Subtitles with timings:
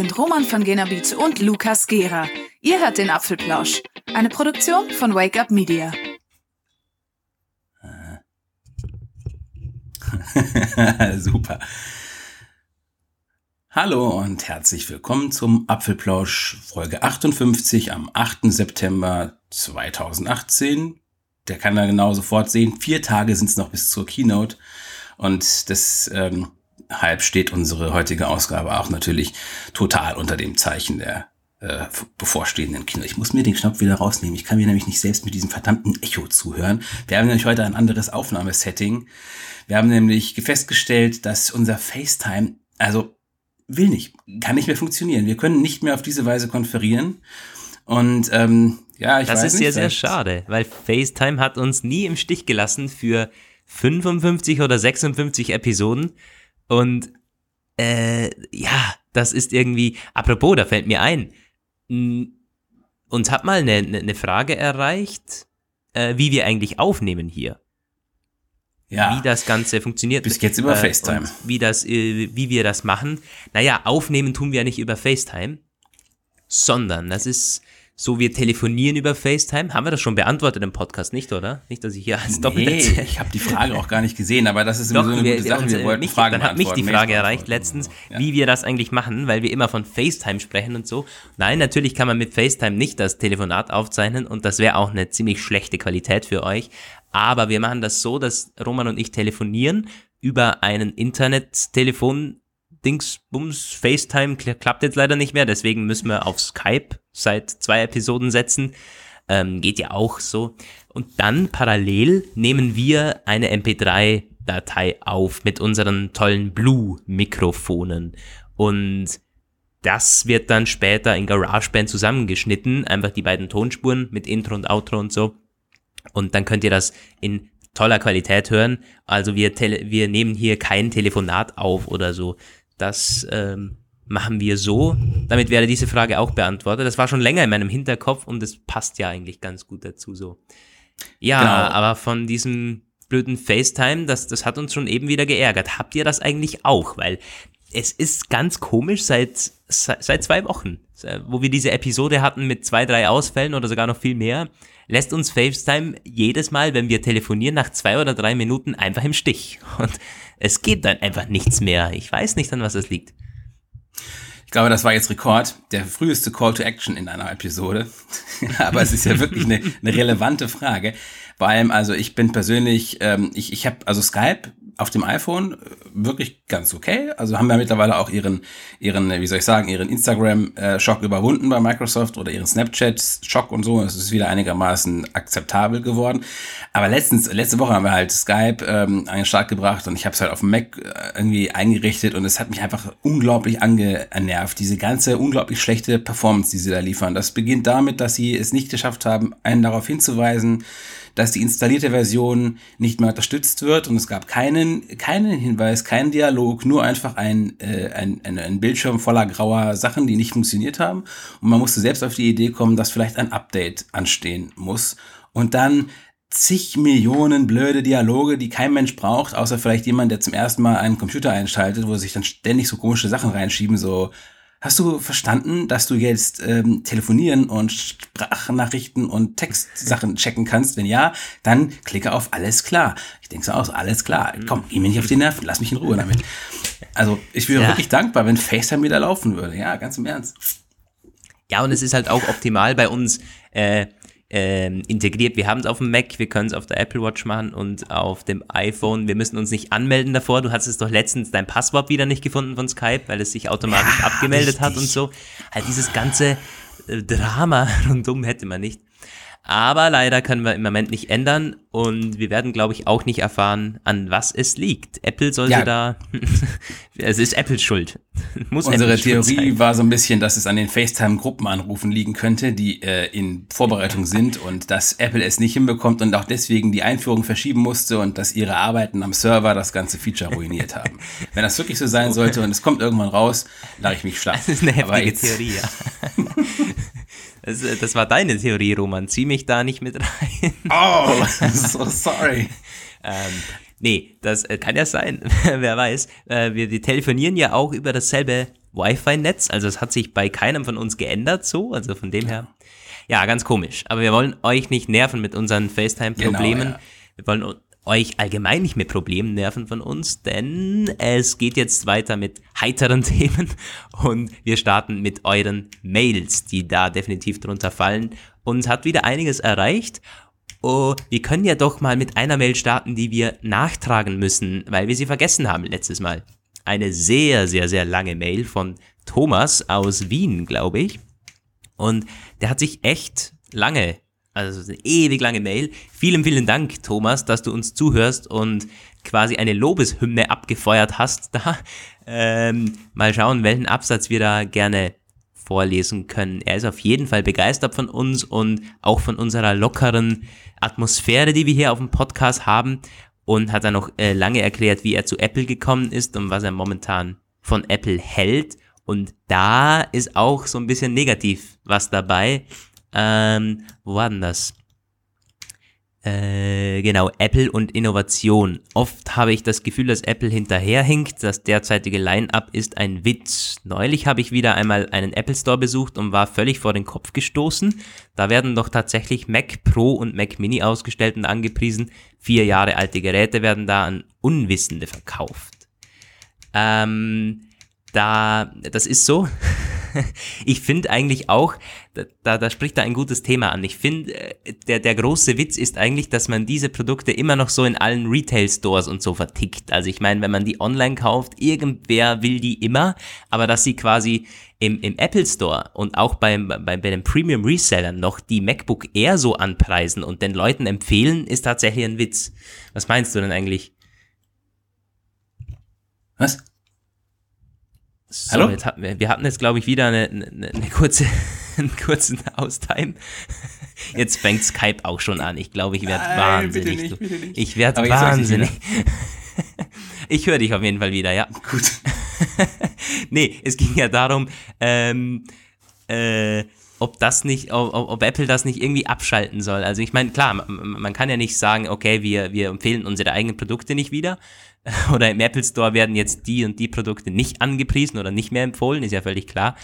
[0.00, 2.26] sind Roman von Genabit und Lukas Gera.
[2.62, 3.82] Ihr hört den Apfelplausch,
[4.14, 5.92] eine Produktion von Wake Up Media.
[11.18, 11.58] Super.
[13.68, 18.38] Hallo und herzlich willkommen zum Apfelplausch Folge 58 am 8.
[18.44, 20.98] September 2018.
[21.46, 22.80] Der kann da genau sofort sehen.
[22.80, 24.56] Vier Tage sind es noch bis zur Keynote.
[25.18, 26.52] Und das ähm,
[26.90, 29.34] halb steht unsere heutige Ausgabe auch natürlich
[29.72, 31.28] total unter dem Zeichen der
[31.60, 33.04] äh, bevorstehenden Kinder.
[33.04, 34.34] Ich muss mir den Knopf wieder rausnehmen.
[34.34, 36.82] Ich kann mir nämlich nicht selbst mit diesem verdammten Echo zuhören.
[37.06, 39.06] Wir haben nämlich heute ein anderes Aufnahmesetting.
[39.66, 43.14] Wir haben nämlich festgestellt, dass unser FaceTime, also
[43.68, 45.26] will nicht, kann nicht mehr funktionieren.
[45.26, 47.18] Wir können nicht mehr auf diese Weise konferieren.
[47.84, 51.84] Und ähm, ja, ich das weiß ist nicht, sehr, sehr schade, weil FaceTime hat uns
[51.84, 53.30] nie im Stich gelassen für
[53.66, 56.12] 55 oder 56 Episoden.
[56.70, 57.12] Und
[57.76, 61.32] äh, ja, das ist irgendwie, apropos, da fällt mir ein,
[63.08, 65.48] uns hat mal eine, eine Frage erreicht,
[65.94, 67.60] äh, wie wir eigentlich aufnehmen hier.
[68.88, 69.16] Ja.
[69.16, 70.22] Wie das Ganze funktioniert.
[70.22, 71.28] Bis jetzt über äh, FaceTime.
[71.42, 73.20] Wie, das, äh, wie wir das machen.
[73.52, 75.58] Naja, aufnehmen tun wir ja nicht über FaceTime,
[76.46, 77.62] sondern das ist
[78.02, 79.74] so, wir telefonieren über FaceTime.
[79.74, 81.60] Haben wir das schon beantwortet im Podcast, nicht, oder?
[81.68, 84.46] Nicht, dass ich hier als Doppel Nee, ich habe die Frage auch gar nicht gesehen,
[84.46, 85.68] aber das ist immer Doch, so eine wir, gute Sache.
[85.68, 88.18] Wir wollten mich, Fragen Dann hat mich die Frage erreicht letztens, ja.
[88.18, 91.04] wie wir das eigentlich machen, weil wir immer von FaceTime sprechen und so.
[91.36, 95.10] Nein, natürlich kann man mit FaceTime nicht das Telefonat aufzeichnen und das wäre auch eine
[95.10, 96.70] ziemlich schlechte Qualität für euch.
[97.12, 99.88] Aber wir machen das so, dass Roman und ich telefonieren
[100.22, 102.39] über einen Internettelefon
[102.84, 108.30] Dingsbums, FaceTime klappt jetzt leider nicht mehr, deswegen müssen wir auf Skype seit zwei Episoden
[108.30, 108.72] setzen.
[109.28, 110.56] Ähm, geht ja auch so.
[110.88, 118.16] Und dann parallel nehmen wir eine MP3-Datei auf mit unseren tollen Blue-Mikrofonen.
[118.56, 119.20] Und
[119.82, 124.98] das wird dann später in GarageBand zusammengeschnitten, einfach die beiden Tonspuren mit Intro und Outro
[124.98, 125.36] und so.
[126.12, 128.78] Und dann könnt ihr das in toller Qualität hören.
[129.06, 132.36] Also wir, wir nehmen hier kein Telefonat auf oder so.
[132.80, 134.96] Das ähm, machen wir so.
[135.28, 136.86] Damit wäre diese Frage auch beantwortet.
[136.86, 140.14] Das war schon länger in meinem Hinterkopf und es passt ja eigentlich ganz gut dazu
[140.14, 140.42] so.
[141.18, 141.74] Ja, genau.
[141.76, 145.78] aber von diesem blöden FaceTime, das, das hat uns schon eben wieder geärgert.
[145.78, 146.96] Habt ihr das eigentlich auch?
[146.96, 147.18] Weil
[147.72, 150.78] es ist ganz komisch seit, seit zwei Wochen,
[151.26, 154.48] wo wir diese Episode hatten mit zwei, drei Ausfällen oder sogar noch viel mehr,
[154.88, 159.12] lässt uns FaceTime jedes Mal, wenn wir telefonieren, nach zwei oder drei Minuten einfach im
[159.12, 159.60] Stich.
[159.78, 159.92] Und
[160.38, 161.92] es geht dann einfach nichts mehr.
[161.92, 163.14] Ich weiß nicht, an was es liegt.
[164.46, 167.86] Ich glaube, das war jetzt Rekord, der früheste Call to Action in einer Episode.
[168.58, 170.94] Aber es ist ja wirklich eine, eine relevante Frage.
[171.38, 175.54] Vor allem, also ich bin persönlich, ähm, ich, ich habe, also Skype auf dem iPhone
[175.54, 175.56] äh,
[175.92, 177.10] wirklich ganz okay.
[177.16, 178.42] Also haben wir mittlerweile auch ihren,
[178.78, 183.82] ihren, wie soll ich sagen, ihren Instagram-Schock überwunden bei Microsoft oder ihren Snapchat-Schock und so.
[183.82, 186.24] Es ist wieder einigermaßen akzeptabel geworden.
[186.72, 190.06] Aber letztens, letzte Woche haben wir halt Skype ähm, an den Start gebracht und ich
[190.06, 193.62] habe es halt auf dem Mac äh, irgendwie eingerichtet und es hat mich einfach unglaublich
[193.62, 194.58] angenervt.
[194.58, 197.14] Diese ganze unglaublich schlechte Performance, die sie da liefern.
[197.14, 200.64] Das beginnt damit, dass sie es nicht geschafft haben, einen darauf hinzuweisen,
[201.14, 206.10] dass die installierte Version nicht mehr unterstützt wird und es gab keinen, keinen Hinweis, keinen
[206.10, 210.80] Dialog, nur einfach ein, äh, ein, ein, ein Bildschirm voller grauer Sachen, die nicht funktioniert
[210.80, 211.04] haben.
[211.40, 214.96] Und man musste selbst auf die Idee kommen, dass vielleicht ein Update anstehen muss.
[215.32, 215.86] Und dann
[216.30, 220.76] zig Millionen blöde Dialoge, die kein Mensch braucht, außer vielleicht jemand, der zum ersten Mal
[220.76, 224.10] einen Computer einschaltet, wo sich dann ständig so komische Sachen reinschieben, so
[224.62, 230.76] Hast du verstanden, dass du jetzt ähm, telefonieren und Sprachnachrichten und Textsachen checken kannst?
[230.76, 232.94] Wenn ja, dann klicke auf alles klar.
[233.22, 234.34] Ich denke so aus, alles klar.
[234.46, 236.18] Komm, geh mir nicht auf die Nerven, lass mich in Ruhe damit.
[236.92, 237.68] Also ich wäre ja.
[237.68, 239.56] wirklich dankbar, wenn FaceTime wieder laufen würde.
[239.56, 240.36] Ja, ganz im Ernst.
[241.50, 243.20] Ja, und es ist halt auch optimal bei uns.
[243.52, 243.86] Äh,
[244.30, 245.36] ähm, integriert.
[245.36, 247.90] Wir haben es auf dem Mac, wir können es auf der Apple Watch machen und
[247.90, 249.08] auf dem iPhone.
[249.08, 250.40] Wir müssen uns nicht anmelden davor.
[250.40, 253.98] Du hattest doch letztens dein Passwort wieder nicht gefunden von Skype, weil es sich automatisch
[253.98, 254.60] ja, abgemeldet richtig.
[254.60, 255.10] hat und so.
[255.52, 256.38] Halt dieses ganze
[256.86, 258.80] äh, Drama rundum hätte man nicht.
[259.42, 263.20] Aber leider können wir im Moment nicht ändern und wir werden, glaube ich, auch nicht
[263.20, 265.02] erfahren, an was es liegt.
[265.02, 265.64] Apple sollte ja.
[265.64, 265.96] da,
[266.98, 267.98] es ist Apples Schuld.
[268.50, 272.52] Muss Unsere Apples Theorie war so ein bisschen, dass es an den FaceTime-Gruppenanrufen liegen könnte,
[272.52, 276.82] die äh, in Vorbereitung sind und dass Apple es nicht hinbekommt und auch deswegen die
[276.82, 280.98] Einführung verschieben musste und dass ihre Arbeiten am Server das ganze Feature ruiniert haben.
[281.34, 283.46] Wenn das wirklich so sein sollte und es kommt irgendwann raus,
[283.78, 284.36] lache ich mich schlapp.
[284.36, 286.24] Das ist eine heftige Theorie, ja.
[287.42, 289.08] Das, das, war deine Theorie, Roman.
[289.08, 290.52] Zieh mich da nicht mit rein.
[290.70, 292.48] Oh, so sorry.
[293.04, 293.32] ähm,
[293.78, 295.20] nee, das äh, kann ja sein.
[295.44, 296.08] Wer weiß.
[296.26, 299.50] Äh, wir, wir telefonieren ja auch über dasselbe Wi-Fi-Netz.
[299.50, 301.72] Also es hat sich bei keinem von uns geändert so.
[301.72, 302.48] Also von dem her,
[303.08, 303.84] ja, ganz komisch.
[303.88, 306.60] Aber wir wollen euch nicht nerven mit unseren FaceTime-Problemen.
[306.60, 306.80] Genau, ja.
[307.16, 307.54] Wir wollen
[307.90, 313.02] euch allgemein nicht mit Problemen nerven von uns, denn es geht jetzt weiter mit heiteren
[313.02, 313.50] Themen
[314.02, 318.10] und wir starten mit euren Mails, die da definitiv drunter fallen.
[318.44, 320.00] Uns hat wieder einiges erreicht
[320.62, 324.88] Oh, wir können ja doch mal mit einer Mail starten, die wir nachtragen müssen, weil
[324.88, 326.22] wir sie vergessen haben letztes Mal.
[326.66, 328.74] Eine sehr, sehr, sehr lange Mail von
[329.06, 331.00] Thomas aus Wien, glaube ich.
[331.76, 332.04] Und
[332.42, 333.96] der hat sich echt lange,
[334.46, 335.70] also eine ewig lange Mail.
[335.92, 338.66] Vielen, vielen Dank, Thomas, dass du uns zuhörst und
[339.04, 341.58] quasi eine Lobeshymne abgefeuert hast da.
[342.06, 344.94] Ähm, mal schauen, welchen Absatz wir da gerne
[345.32, 346.42] vorlesen können.
[346.42, 350.24] Er ist auf jeden Fall begeistert von uns und auch von unserer lockeren
[350.60, 352.80] Atmosphäre, die wir hier auf dem Podcast haben
[353.24, 356.42] und hat dann noch äh, lange erklärt, wie er zu Apple gekommen ist und was
[356.42, 358.56] er momentan von Apple hält.
[358.84, 362.44] Und da ist auch so ein bisschen negativ was dabei.
[362.92, 364.54] Ähm, wo war denn das?
[366.02, 368.60] Äh, genau, Apple und Innovation.
[368.72, 371.22] Oft habe ich das Gefühl, dass Apple hinterherhinkt.
[371.22, 373.56] Das derzeitige Line-up ist ein Witz.
[373.64, 377.12] Neulich habe ich wieder einmal einen Apple Store besucht und war völlig vor den Kopf
[377.12, 377.82] gestoßen.
[378.16, 381.90] Da werden doch tatsächlich Mac Pro und Mac Mini ausgestellt und angepriesen.
[382.18, 385.68] Vier Jahre alte Geräte werden da an Unwissende verkauft.
[386.54, 387.42] Ähm,
[387.92, 389.28] da, das ist so.
[390.44, 391.54] ich finde eigentlich auch,
[392.22, 393.64] da, da spricht da ein gutes Thema an.
[393.64, 397.48] Ich finde, äh, der, der große Witz ist eigentlich, dass man diese Produkte immer noch
[397.48, 399.72] so in allen Retail-Stores und so vertickt.
[399.72, 402.94] Also ich meine, wenn man die online kauft, irgendwer will die immer,
[403.28, 404.26] aber dass sie quasi
[404.58, 408.86] im, im Apple Store und auch beim, bei, bei den Premium Resellern noch die MacBook
[408.94, 412.32] Air so anpreisen und den Leuten empfehlen, ist tatsächlich ein Witz.
[412.74, 413.74] Was meinst du denn eigentlich?
[416.18, 416.44] Was?
[418.12, 418.50] So, Hallo?
[418.50, 421.06] Jetzt hatten wir, wir hatten jetzt, glaube ich, wieder eine, eine, eine kurze,
[421.56, 422.94] einen kurzen Austime.
[423.96, 425.38] Jetzt fängt Skype auch schon an.
[425.38, 426.90] Ich glaube, ich werde wahnsinnig.
[426.90, 427.38] Nicht, nicht.
[427.38, 428.50] Ich werde wahnsinnig.
[430.12, 431.28] Ich höre dich auf jeden Fall wieder, ja.
[431.48, 431.70] Gut.
[433.10, 434.26] nee, es ging ja darum,
[434.58, 435.22] ähm,
[435.86, 436.44] äh,
[436.80, 439.62] ob das nicht, ob, ob, Apple das nicht irgendwie abschalten soll.
[439.62, 443.12] Also ich meine, klar, man, man, kann ja nicht sagen, okay, wir, wir empfehlen unsere
[443.12, 444.18] eigenen Produkte nicht wieder.
[444.94, 448.42] Oder im Apple Store werden jetzt die und die Produkte nicht angepriesen oder nicht mehr
[448.42, 449.56] empfohlen, ist ja völlig klar.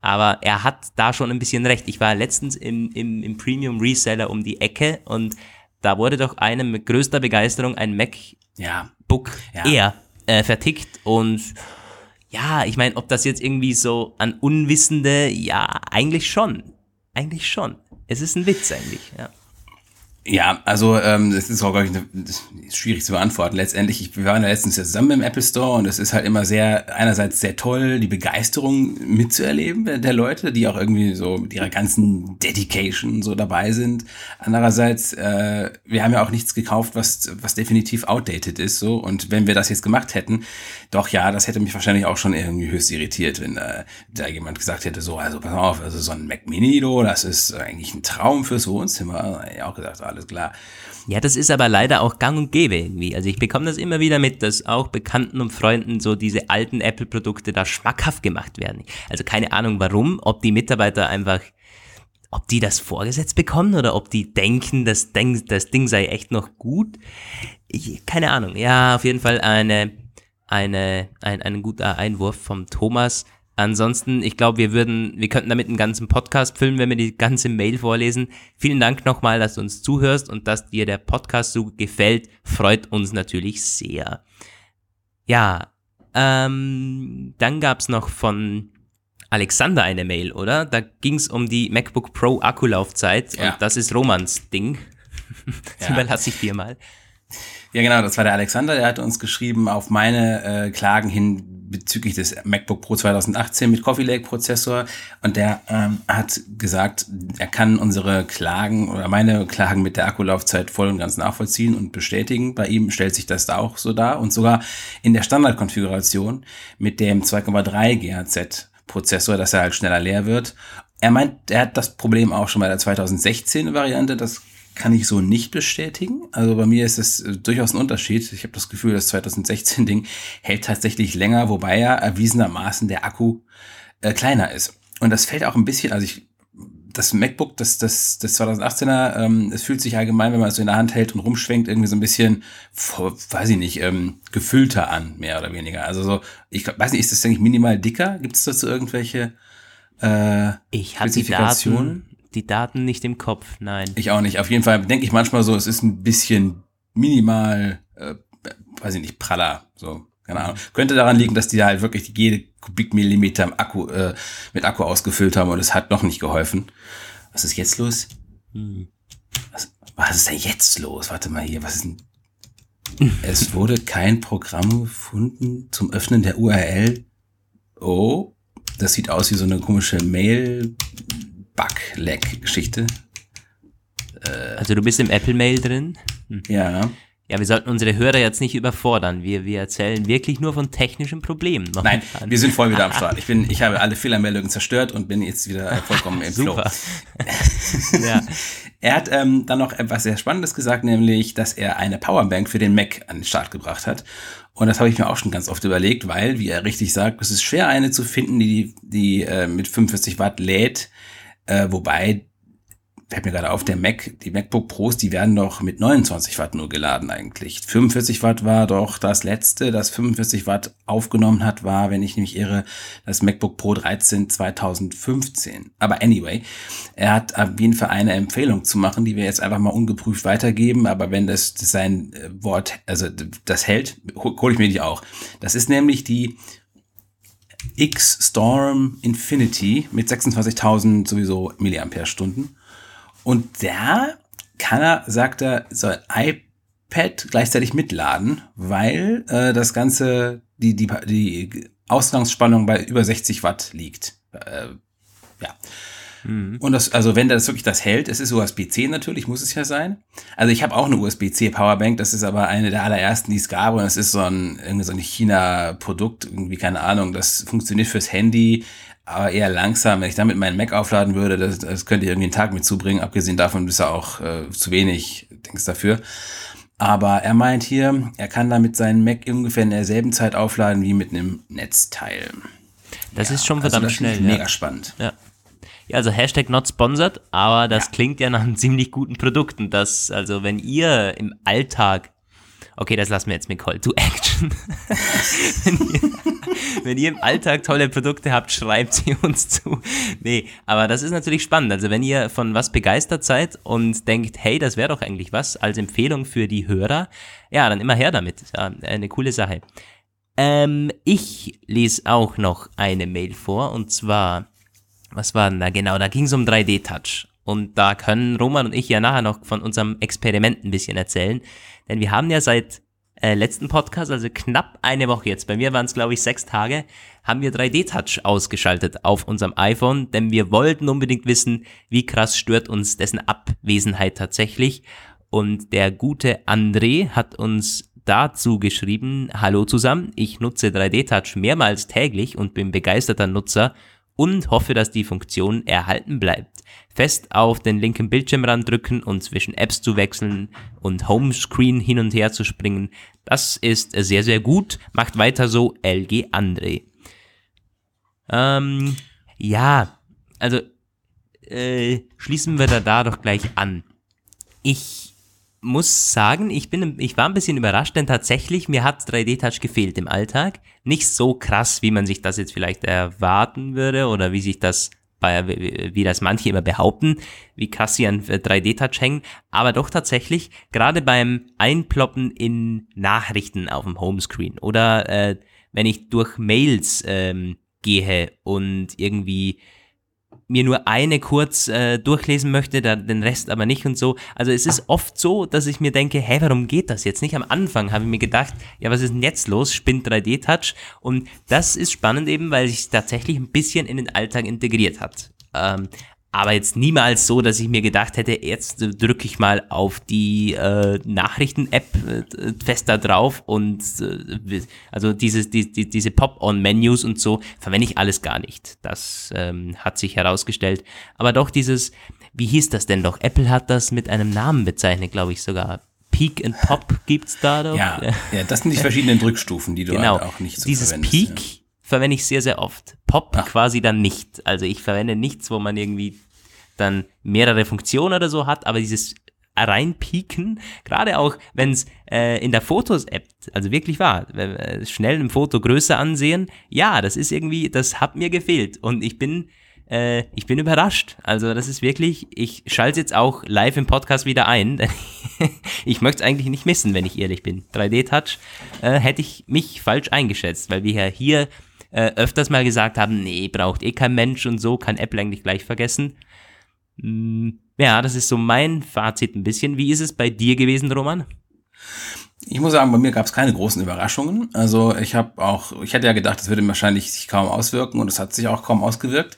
[0.00, 1.88] Aber er hat da schon ein bisschen recht.
[1.88, 5.34] Ich war letztens im, im, im Premium Reseller um die Ecke und
[5.80, 9.66] da wurde doch einem mit größter Begeisterung ein MacBook ja.
[9.66, 9.94] Air
[10.26, 11.42] äh, vertickt und
[12.30, 16.64] ja, ich meine, ob das jetzt irgendwie so an Unwissende, ja, eigentlich schon.
[17.14, 17.76] Eigentlich schon.
[18.08, 19.30] Es ist ein Witz eigentlich, ja.
[20.26, 22.24] Ja, also ähm, das ist auch, glaube ich, eine,
[22.72, 23.56] schwierig zu beantworten.
[23.56, 26.46] Letztendlich, ich, wir waren ja letztens zusammen im Apple Store und es ist halt immer
[26.46, 31.68] sehr, einerseits sehr toll, die Begeisterung mitzuerleben der Leute, die auch irgendwie so mit ihrer
[31.68, 34.06] ganzen Dedication so dabei sind.
[34.38, 38.78] Andererseits, äh, wir haben ja auch nichts gekauft, was, was definitiv outdated ist.
[38.78, 40.44] so Und wenn wir das jetzt gemacht hätten,
[40.90, 44.58] doch ja, das hätte mich wahrscheinlich auch schon irgendwie höchst irritiert, wenn äh, da jemand
[44.58, 48.02] gesagt hätte, so, also pass auf, also so ein Mac Mini, das ist eigentlich ein
[48.02, 49.44] Traum fürs Wohnzimmer.
[49.54, 50.52] Ich auch gesagt, alles klar.
[51.06, 53.14] Ja, das ist aber leider auch gang und gäbe irgendwie.
[53.14, 56.80] Also ich bekomme das immer wieder mit, dass auch Bekannten und Freunden so diese alten
[56.80, 58.84] Apple-Produkte da schmackhaft gemacht werden.
[59.10, 61.40] Also keine Ahnung warum, ob die Mitarbeiter einfach,
[62.30, 66.30] ob die das vorgesetzt bekommen oder ob die denken, das Ding, das Ding sei echt
[66.30, 66.98] noch gut.
[67.68, 68.56] Ich, keine Ahnung.
[68.56, 69.92] Ja, auf jeden Fall eine,
[70.46, 73.26] eine, ein, ein guter Einwurf vom Thomas.
[73.56, 77.16] Ansonsten, ich glaube, wir würden, wir könnten damit einen ganzen Podcast füllen, wenn wir die
[77.16, 78.28] ganze Mail vorlesen.
[78.56, 82.28] Vielen Dank nochmal, dass du uns zuhörst und dass dir der Podcast so gefällt.
[82.42, 84.24] Freut uns natürlich sehr.
[85.26, 85.68] Ja,
[86.14, 88.70] ähm, dann gab's noch von
[89.30, 90.64] Alexander eine Mail, oder?
[90.64, 93.52] Da ging's um die MacBook Pro Akkulaufzeit ja.
[93.52, 94.78] und das ist Romans Ding.
[95.78, 95.94] Das ja.
[95.94, 96.76] überlasse ich dir mal.
[97.72, 101.53] Ja, genau, das war der Alexander, der hatte uns geschrieben auf meine äh, Klagen hin
[101.78, 104.86] bezüglich des MacBook Pro 2018 mit Coffee Lake Prozessor
[105.22, 107.06] und der ähm, hat gesagt,
[107.38, 111.92] er kann unsere Klagen oder meine Klagen mit der Akkulaufzeit voll und ganz nachvollziehen und
[111.92, 112.54] bestätigen.
[112.54, 114.62] Bei ihm stellt sich das da auch so dar und sogar
[115.02, 116.44] in der Standardkonfiguration
[116.78, 120.54] mit dem 2,3 GHz Prozessor, dass er halt schneller leer wird.
[121.00, 124.42] Er meint, er hat das Problem auch schon bei der 2016 Variante, das
[124.74, 126.22] kann ich so nicht bestätigen.
[126.32, 128.32] Also bei mir ist es äh, durchaus ein Unterschied.
[128.32, 130.06] Ich habe das Gefühl, das 2016-Ding
[130.42, 133.40] hält tatsächlich länger, wobei ja erwiesenermaßen der Akku
[134.00, 134.78] äh, kleiner ist.
[135.00, 136.26] Und das fällt auch ein bisschen, also ich
[136.94, 140.62] das MacBook, das, das, das 2018er, ähm, es fühlt sich allgemein, wenn man es so
[140.62, 142.44] in der Hand hält und rumschwenkt, irgendwie so ein bisschen,
[143.30, 145.84] weiß ich nicht, ähm, gefüllter an, mehr oder weniger.
[145.84, 148.18] Also so, ich weiß nicht, ist das eigentlich minimal dicker?
[148.20, 149.32] Gibt es dazu irgendwelche
[150.00, 153.90] äh, Ich habe die Daten, die Daten nicht im Kopf, nein.
[153.94, 154.38] Ich auch nicht.
[154.38, 156.62] Auf jeden Fall denke ich manchmal so, es ist ein bisschen
[156.94, 158.14] minimal, äh,
[158.80, 160.56] weiß ich nicht, praller, so keine Ahnung.
[160.72, 164.14] Könnte daran liegen, dass die halt wirklich jede Kubikmillimeter im Akku, äh,
[164.54, 166.66] mit Akku ausgefüllt haben und es hat noch nicht geholfen.
[167.32, 168.08] Was ist jetzt los?
[168.52, 168.88] Hm.
[169.52, 171.10] Was, was ist denn jetzt los?
[171.10, 171.96] Warte mal hier, was ist denn?
[173.22, 177.04] es wurde kein Programm gefunden zum Öffnen der URL.
[177.80, 178.34] Oh,
[178.78, 179.98] das sieht aus wie so eine komische
[181.56, 182.86] Mail-Bug-Lag-Geschichte.
[184.26, 185.98] Äh, also du bist im Apple Mail drin?
[186.28, 186.42] Hm.
[186.48, 186.90] Ja.
[187.26, 189.22] Ja, wir sollten unsere Hörer jetzt nicht überfordern.
[189.22, 191.72] Wir, wir erzählen wirklich nur von technischen Problemen.
[191.82, 193.16] Nein, wir sind voll wieder am Start.
[193.16, 196.32] Ich, bin, ich habe alle Fehlermeldungen zerstört und bin jetzt wieder vollkommen im.
[196.34, 196.56] Flow.
[198.04, 198.22] ja.
[198.82, 202.58] Er hat ähm, dann noch etwas sehr Spannendes gesagt, nämlich, dass er eine Powerbank für
[202.58, 204.04] den Mac an den Start gebracht hat.
[204.52, 207.22] Und das habe ich mir auch schon ganz oft überlegt, weil, wie er richtig sagt,
[207.22, 210.90] es ist schwer, eine zu finden, die, die äh, mit 45 Watt lädt.
[211.46, 212.26] Äh, wobei
[213.08, 216.54] fällt mir gerade auf, der Mac, die MacBook Pros, die werden doch mit 29 Watt
[216.54, 217.60] nur geladen eigentlich.
[217.60, 222.36] 45 Watt war doch das letzte, das 45 Watt aufgenommen hat, war, wenn ich nicht
[222.36, 222.64] irre,
[223.06, 225.72] das MacBook Pro 13 2015.
[225.78, 226.42] Aber anyway,
[226.96, 230.24] er hat auf jeden Fall eine Empfehlung zu machen, die wir jetzt einfach mal ungeprüft
[230.24, 233.08] weitergeben, aber wenn das, das sein äh, Wort, also
[233.44, 235.02] das hält, hole ich mir die auch.
[235.40, 236.36] Das ist nämlich die
[237.76, 242.56] X-Storm Infinity mit 26.000 sowieso Milliampere-Stunden.
[243.22, 244.14] Und da
[244.58, 251.70] kann er, sagt er, soll iPad gleichzeitig mitladen, weil äh, das Ganze, die, die, die
[251.88, 254.14] Ausgangsspannung bei über 60 Watt liegt.
[254.32, 254.68] Äh,
[255.40, 255.54] ja.
[256.24, 256.56] Mhm.
[256.60, 259.64] Und das, also wenn das wirklich das hält, es ist USB-C natürlich, muss es ja
[259.64, 259.98] sein.
[260.36, 263.48] Also ich habe auch eine USB-C Powerbank, das ist aber eine der allerersten, die es
[263.48, 267.88] gab und das ist so ein, irgendwie so ein China-Produkt, irgendwie keine Ahnung, das funktioniert
[267.88, 268.64] fürs Handy,
[269.04, 270.00] aber eher langsam.
[270.00, 273.02] Wenn ich damit meinen Mac aufladen würde, das, das könnte ich irgendwie einen Tag mitzubringen.
[273.02, 276.00] Abgesehen davon ist er auch äh, zu wenig, denkst dafür.
[276.78, 280.94] Aber er meint hier, er kann damit seinen Mac ungefähr in derselben Zeit aufladen wie
[280.94, 282.30] mit einem Netzteil.
[283.14, 284.20] Das ja, ist schon verdammt also schnell.
[284.20, 284.48] Mega ja.
[284.48, 284.94] spannend.
[284.98, 285.12] Ja.
[285.88, 287.90] Ja, also Hashtag not sponsored, aber das ja.
[287.92, 289.58] klingt ja nach einem ziemlich guten Produkt.
[289.58, 292.14] Und das, also wenn ihr im Alltag
[292.76, 294.50] Okay, das lassen wir jetzt mit Call to Action.
[295.64, 296.10] wenn, ihr,
[296.82, 299.80] wenn, ihr, im Alltag tolle Produkte habt, schreibt sie uns zu.
[300.20, 301.70] Nee, aber das ist natürlich spannend.
[301.70, 305.56] Also wenn ihr von was begeistert seid und denkt, hey, das wäre doch eigentlich was
[305.56, 307.08] als Empfehlung für die Hörer,
[307.50, 308.42] ja, dann immer her damit.
[308.56, 309.60] Ja, eine coole Sache.
[310.36, 314.48] Ähm, ich lese auch noch eine Mail vor und zwar,
[315.14, 315.98] was war denn da genau?
[315.98, 317.28] Da ging es um 3D-Touch.
[317.44, 321.40] Und da können Roman und ich ja nachher noch von unserem Experiment ein bisschen erzählen.
[321.88, 322.82] Denn wir haben ja seit
[323.20, 326.46] äh, letzten Podcast, also knapp eine Woche jetzt, bei mir waren es glaube ich sechs
[326.46, 326.84] Tage,
[327.22, 332.68] haben wir 3D-Touch ausgeschaltet auf unserem iPhone, denn wir wollten unbedingt wissen, wie krass stört
[332.68, 334.82] uns dessen Abwesenheit tatsächlich.
[335.30, 342.36] Und der gute André hat uns dazu geschrieben, hallo zusammen, ich nutze 3D-Touch mehrmals täglich
[342.36, 343.74] und bin begeisterter Nutzer
[344.16, 346.62] und hoffe, dass die Funktion erhalten bleibt.
[346.94, 352.14] Fest auf den linken Bildschirmrand drücken und zwischen Apps zu wechseln und Homescreen hin und
[352.14, 352.90] her zu springen,
[353.24, 354.78] das ist sehr, sehr gut.
[354.92, 356.84] Macht weiter so, LG André.
[358.30, 358.96] Ähm,
[359.36, 359.98] ja,
[360.38, 360.60] also
[361.42, 363.84] äh, schließen wir da, da doch gleich an.
[364.62, 365.03] Ich
[365.64, 369.98] muss sagen, ich bin, ich war ein bisschen überrascht, denn tatsächlich mir hat 3D-Touch gefehlt
[369.98, 370.60] im Alltag.
[370.84, 374.90] Nicht so krass, wie man sich das jetzt vielleicht erwarten würde oder wie sich das
[375.46, 377.16] wie das manche immer behaupten,
[377.56, 383.84] wie krass sie an 3D-Touch hängen, aber doch tatsächlich gerade beim Einploppen in Nachrichten auf
[383.84, 385.36] dem Homescreen oder äh,
[385.72, 389.60] wenn ich durch Mails ähm, gehe und irgendwie
[390.48, 394.16] mir nur eine kurz äh, durchlesen möchte, dann den Rest aber nicht und so.
[394.34, 397.34] Also es ist oft so, dass ich mir denke, hä, warum geht das jetzt nicht?
[397.34, 399.72] Am Anfang habe ich mir gedacht, ja, was ist denn jetzt los?
[399.72, 400.74] Spinnt 3D-Touch.
[401.00, 405.30] Und das ist spannend eben, weil sich tatsächlich ein bisschen in den Alltag integriert hat.
[405.54, 405.88] Ähm,
[406.34, 410.54] aber jetzt niemals so, dass ich mir gedacht hätte, jetzt drücke ich mal auf die
[410.54, 414.60] äh, Nachrichten-App äh, fest da drauf und äh,
[414.90, 418.78] also dieses, die, die, diese Pop-on-Menus und so verwende ich alles gar nicht.
[418.82, 420.82] Das ähm, hat sich herausgestellt.
[421.14, 421.92] Aber doch dieses,
[422.32, 423.20] wie hieß das denn doch?
[423.20, 425.82] Apple hat das mit einem Namen bezeichnet, glaube ich sogar.
[426.10, 427.76] Peak and Pop gibt's da doch.
[427.76, 428.00] Ja,
[428.32, 430.18] ja, das sind die verschiedenen Drückstufen, die du genau.
[430.18, 431.63] halt auch nicht so Dieses Peak ja.
[431.84, 432.96] Verwende ich sehr, sehr oft.
[433.06, 433.46] Pop Ach.
[433.46, 434.44] quasi dann nicht.
[434.44, 436.18] Also ich verwende nichts, wo man irgendwie
[436.76, 439.14] dann mehrere Funktionen oder so hat, aber dieses
[439.56, 445.60] reinpieken, gerade auch wenn es äh, in der Fotos-App, also wirklich äh, schnell ein Foto
[445.60, 449.48] größer ansehen, ja, das ist irgendwie, das hat mir gefehlt und ich bin
[449.90, 451.16] äh, ich bin überrascht.
[451.22, 454.80] Also das ist wirklich, ich schalte jetzt auch live im Podcast wieder ein.
[455.84, 457.64] ich möchte es eigentlich nicht missen, wenn ich ehrlich bin.
[457.74, 458.38] 3D-Touch
[458.82, 461.48] äh, hätte ich mich falsch eingeschätzt, weil wir ja hier
[461.94, 465.44] äh, öfters mal gesagt haben, nee, braucht eh kein Mensch und so, kann Apple eigentlich
[465.44, 466.16] gleich vergessen.
[467.00, 469.76] Hm, ja, das ist so mein Fazit ein bisschen.
[469.76, 471.24] Wie ist es bei dir gewesen, Roman?
[472.46, 474.50] Ich muss sagen, bei mir gab es keine großen Überraschungen.
[474.54, 478.08] Also ich habe auch, ich hätte ja gedacht, das würde wahrscheinlich sich kaum auswirken und
[478.08, 479.36] es hat sich auch kaum ausgewirkt.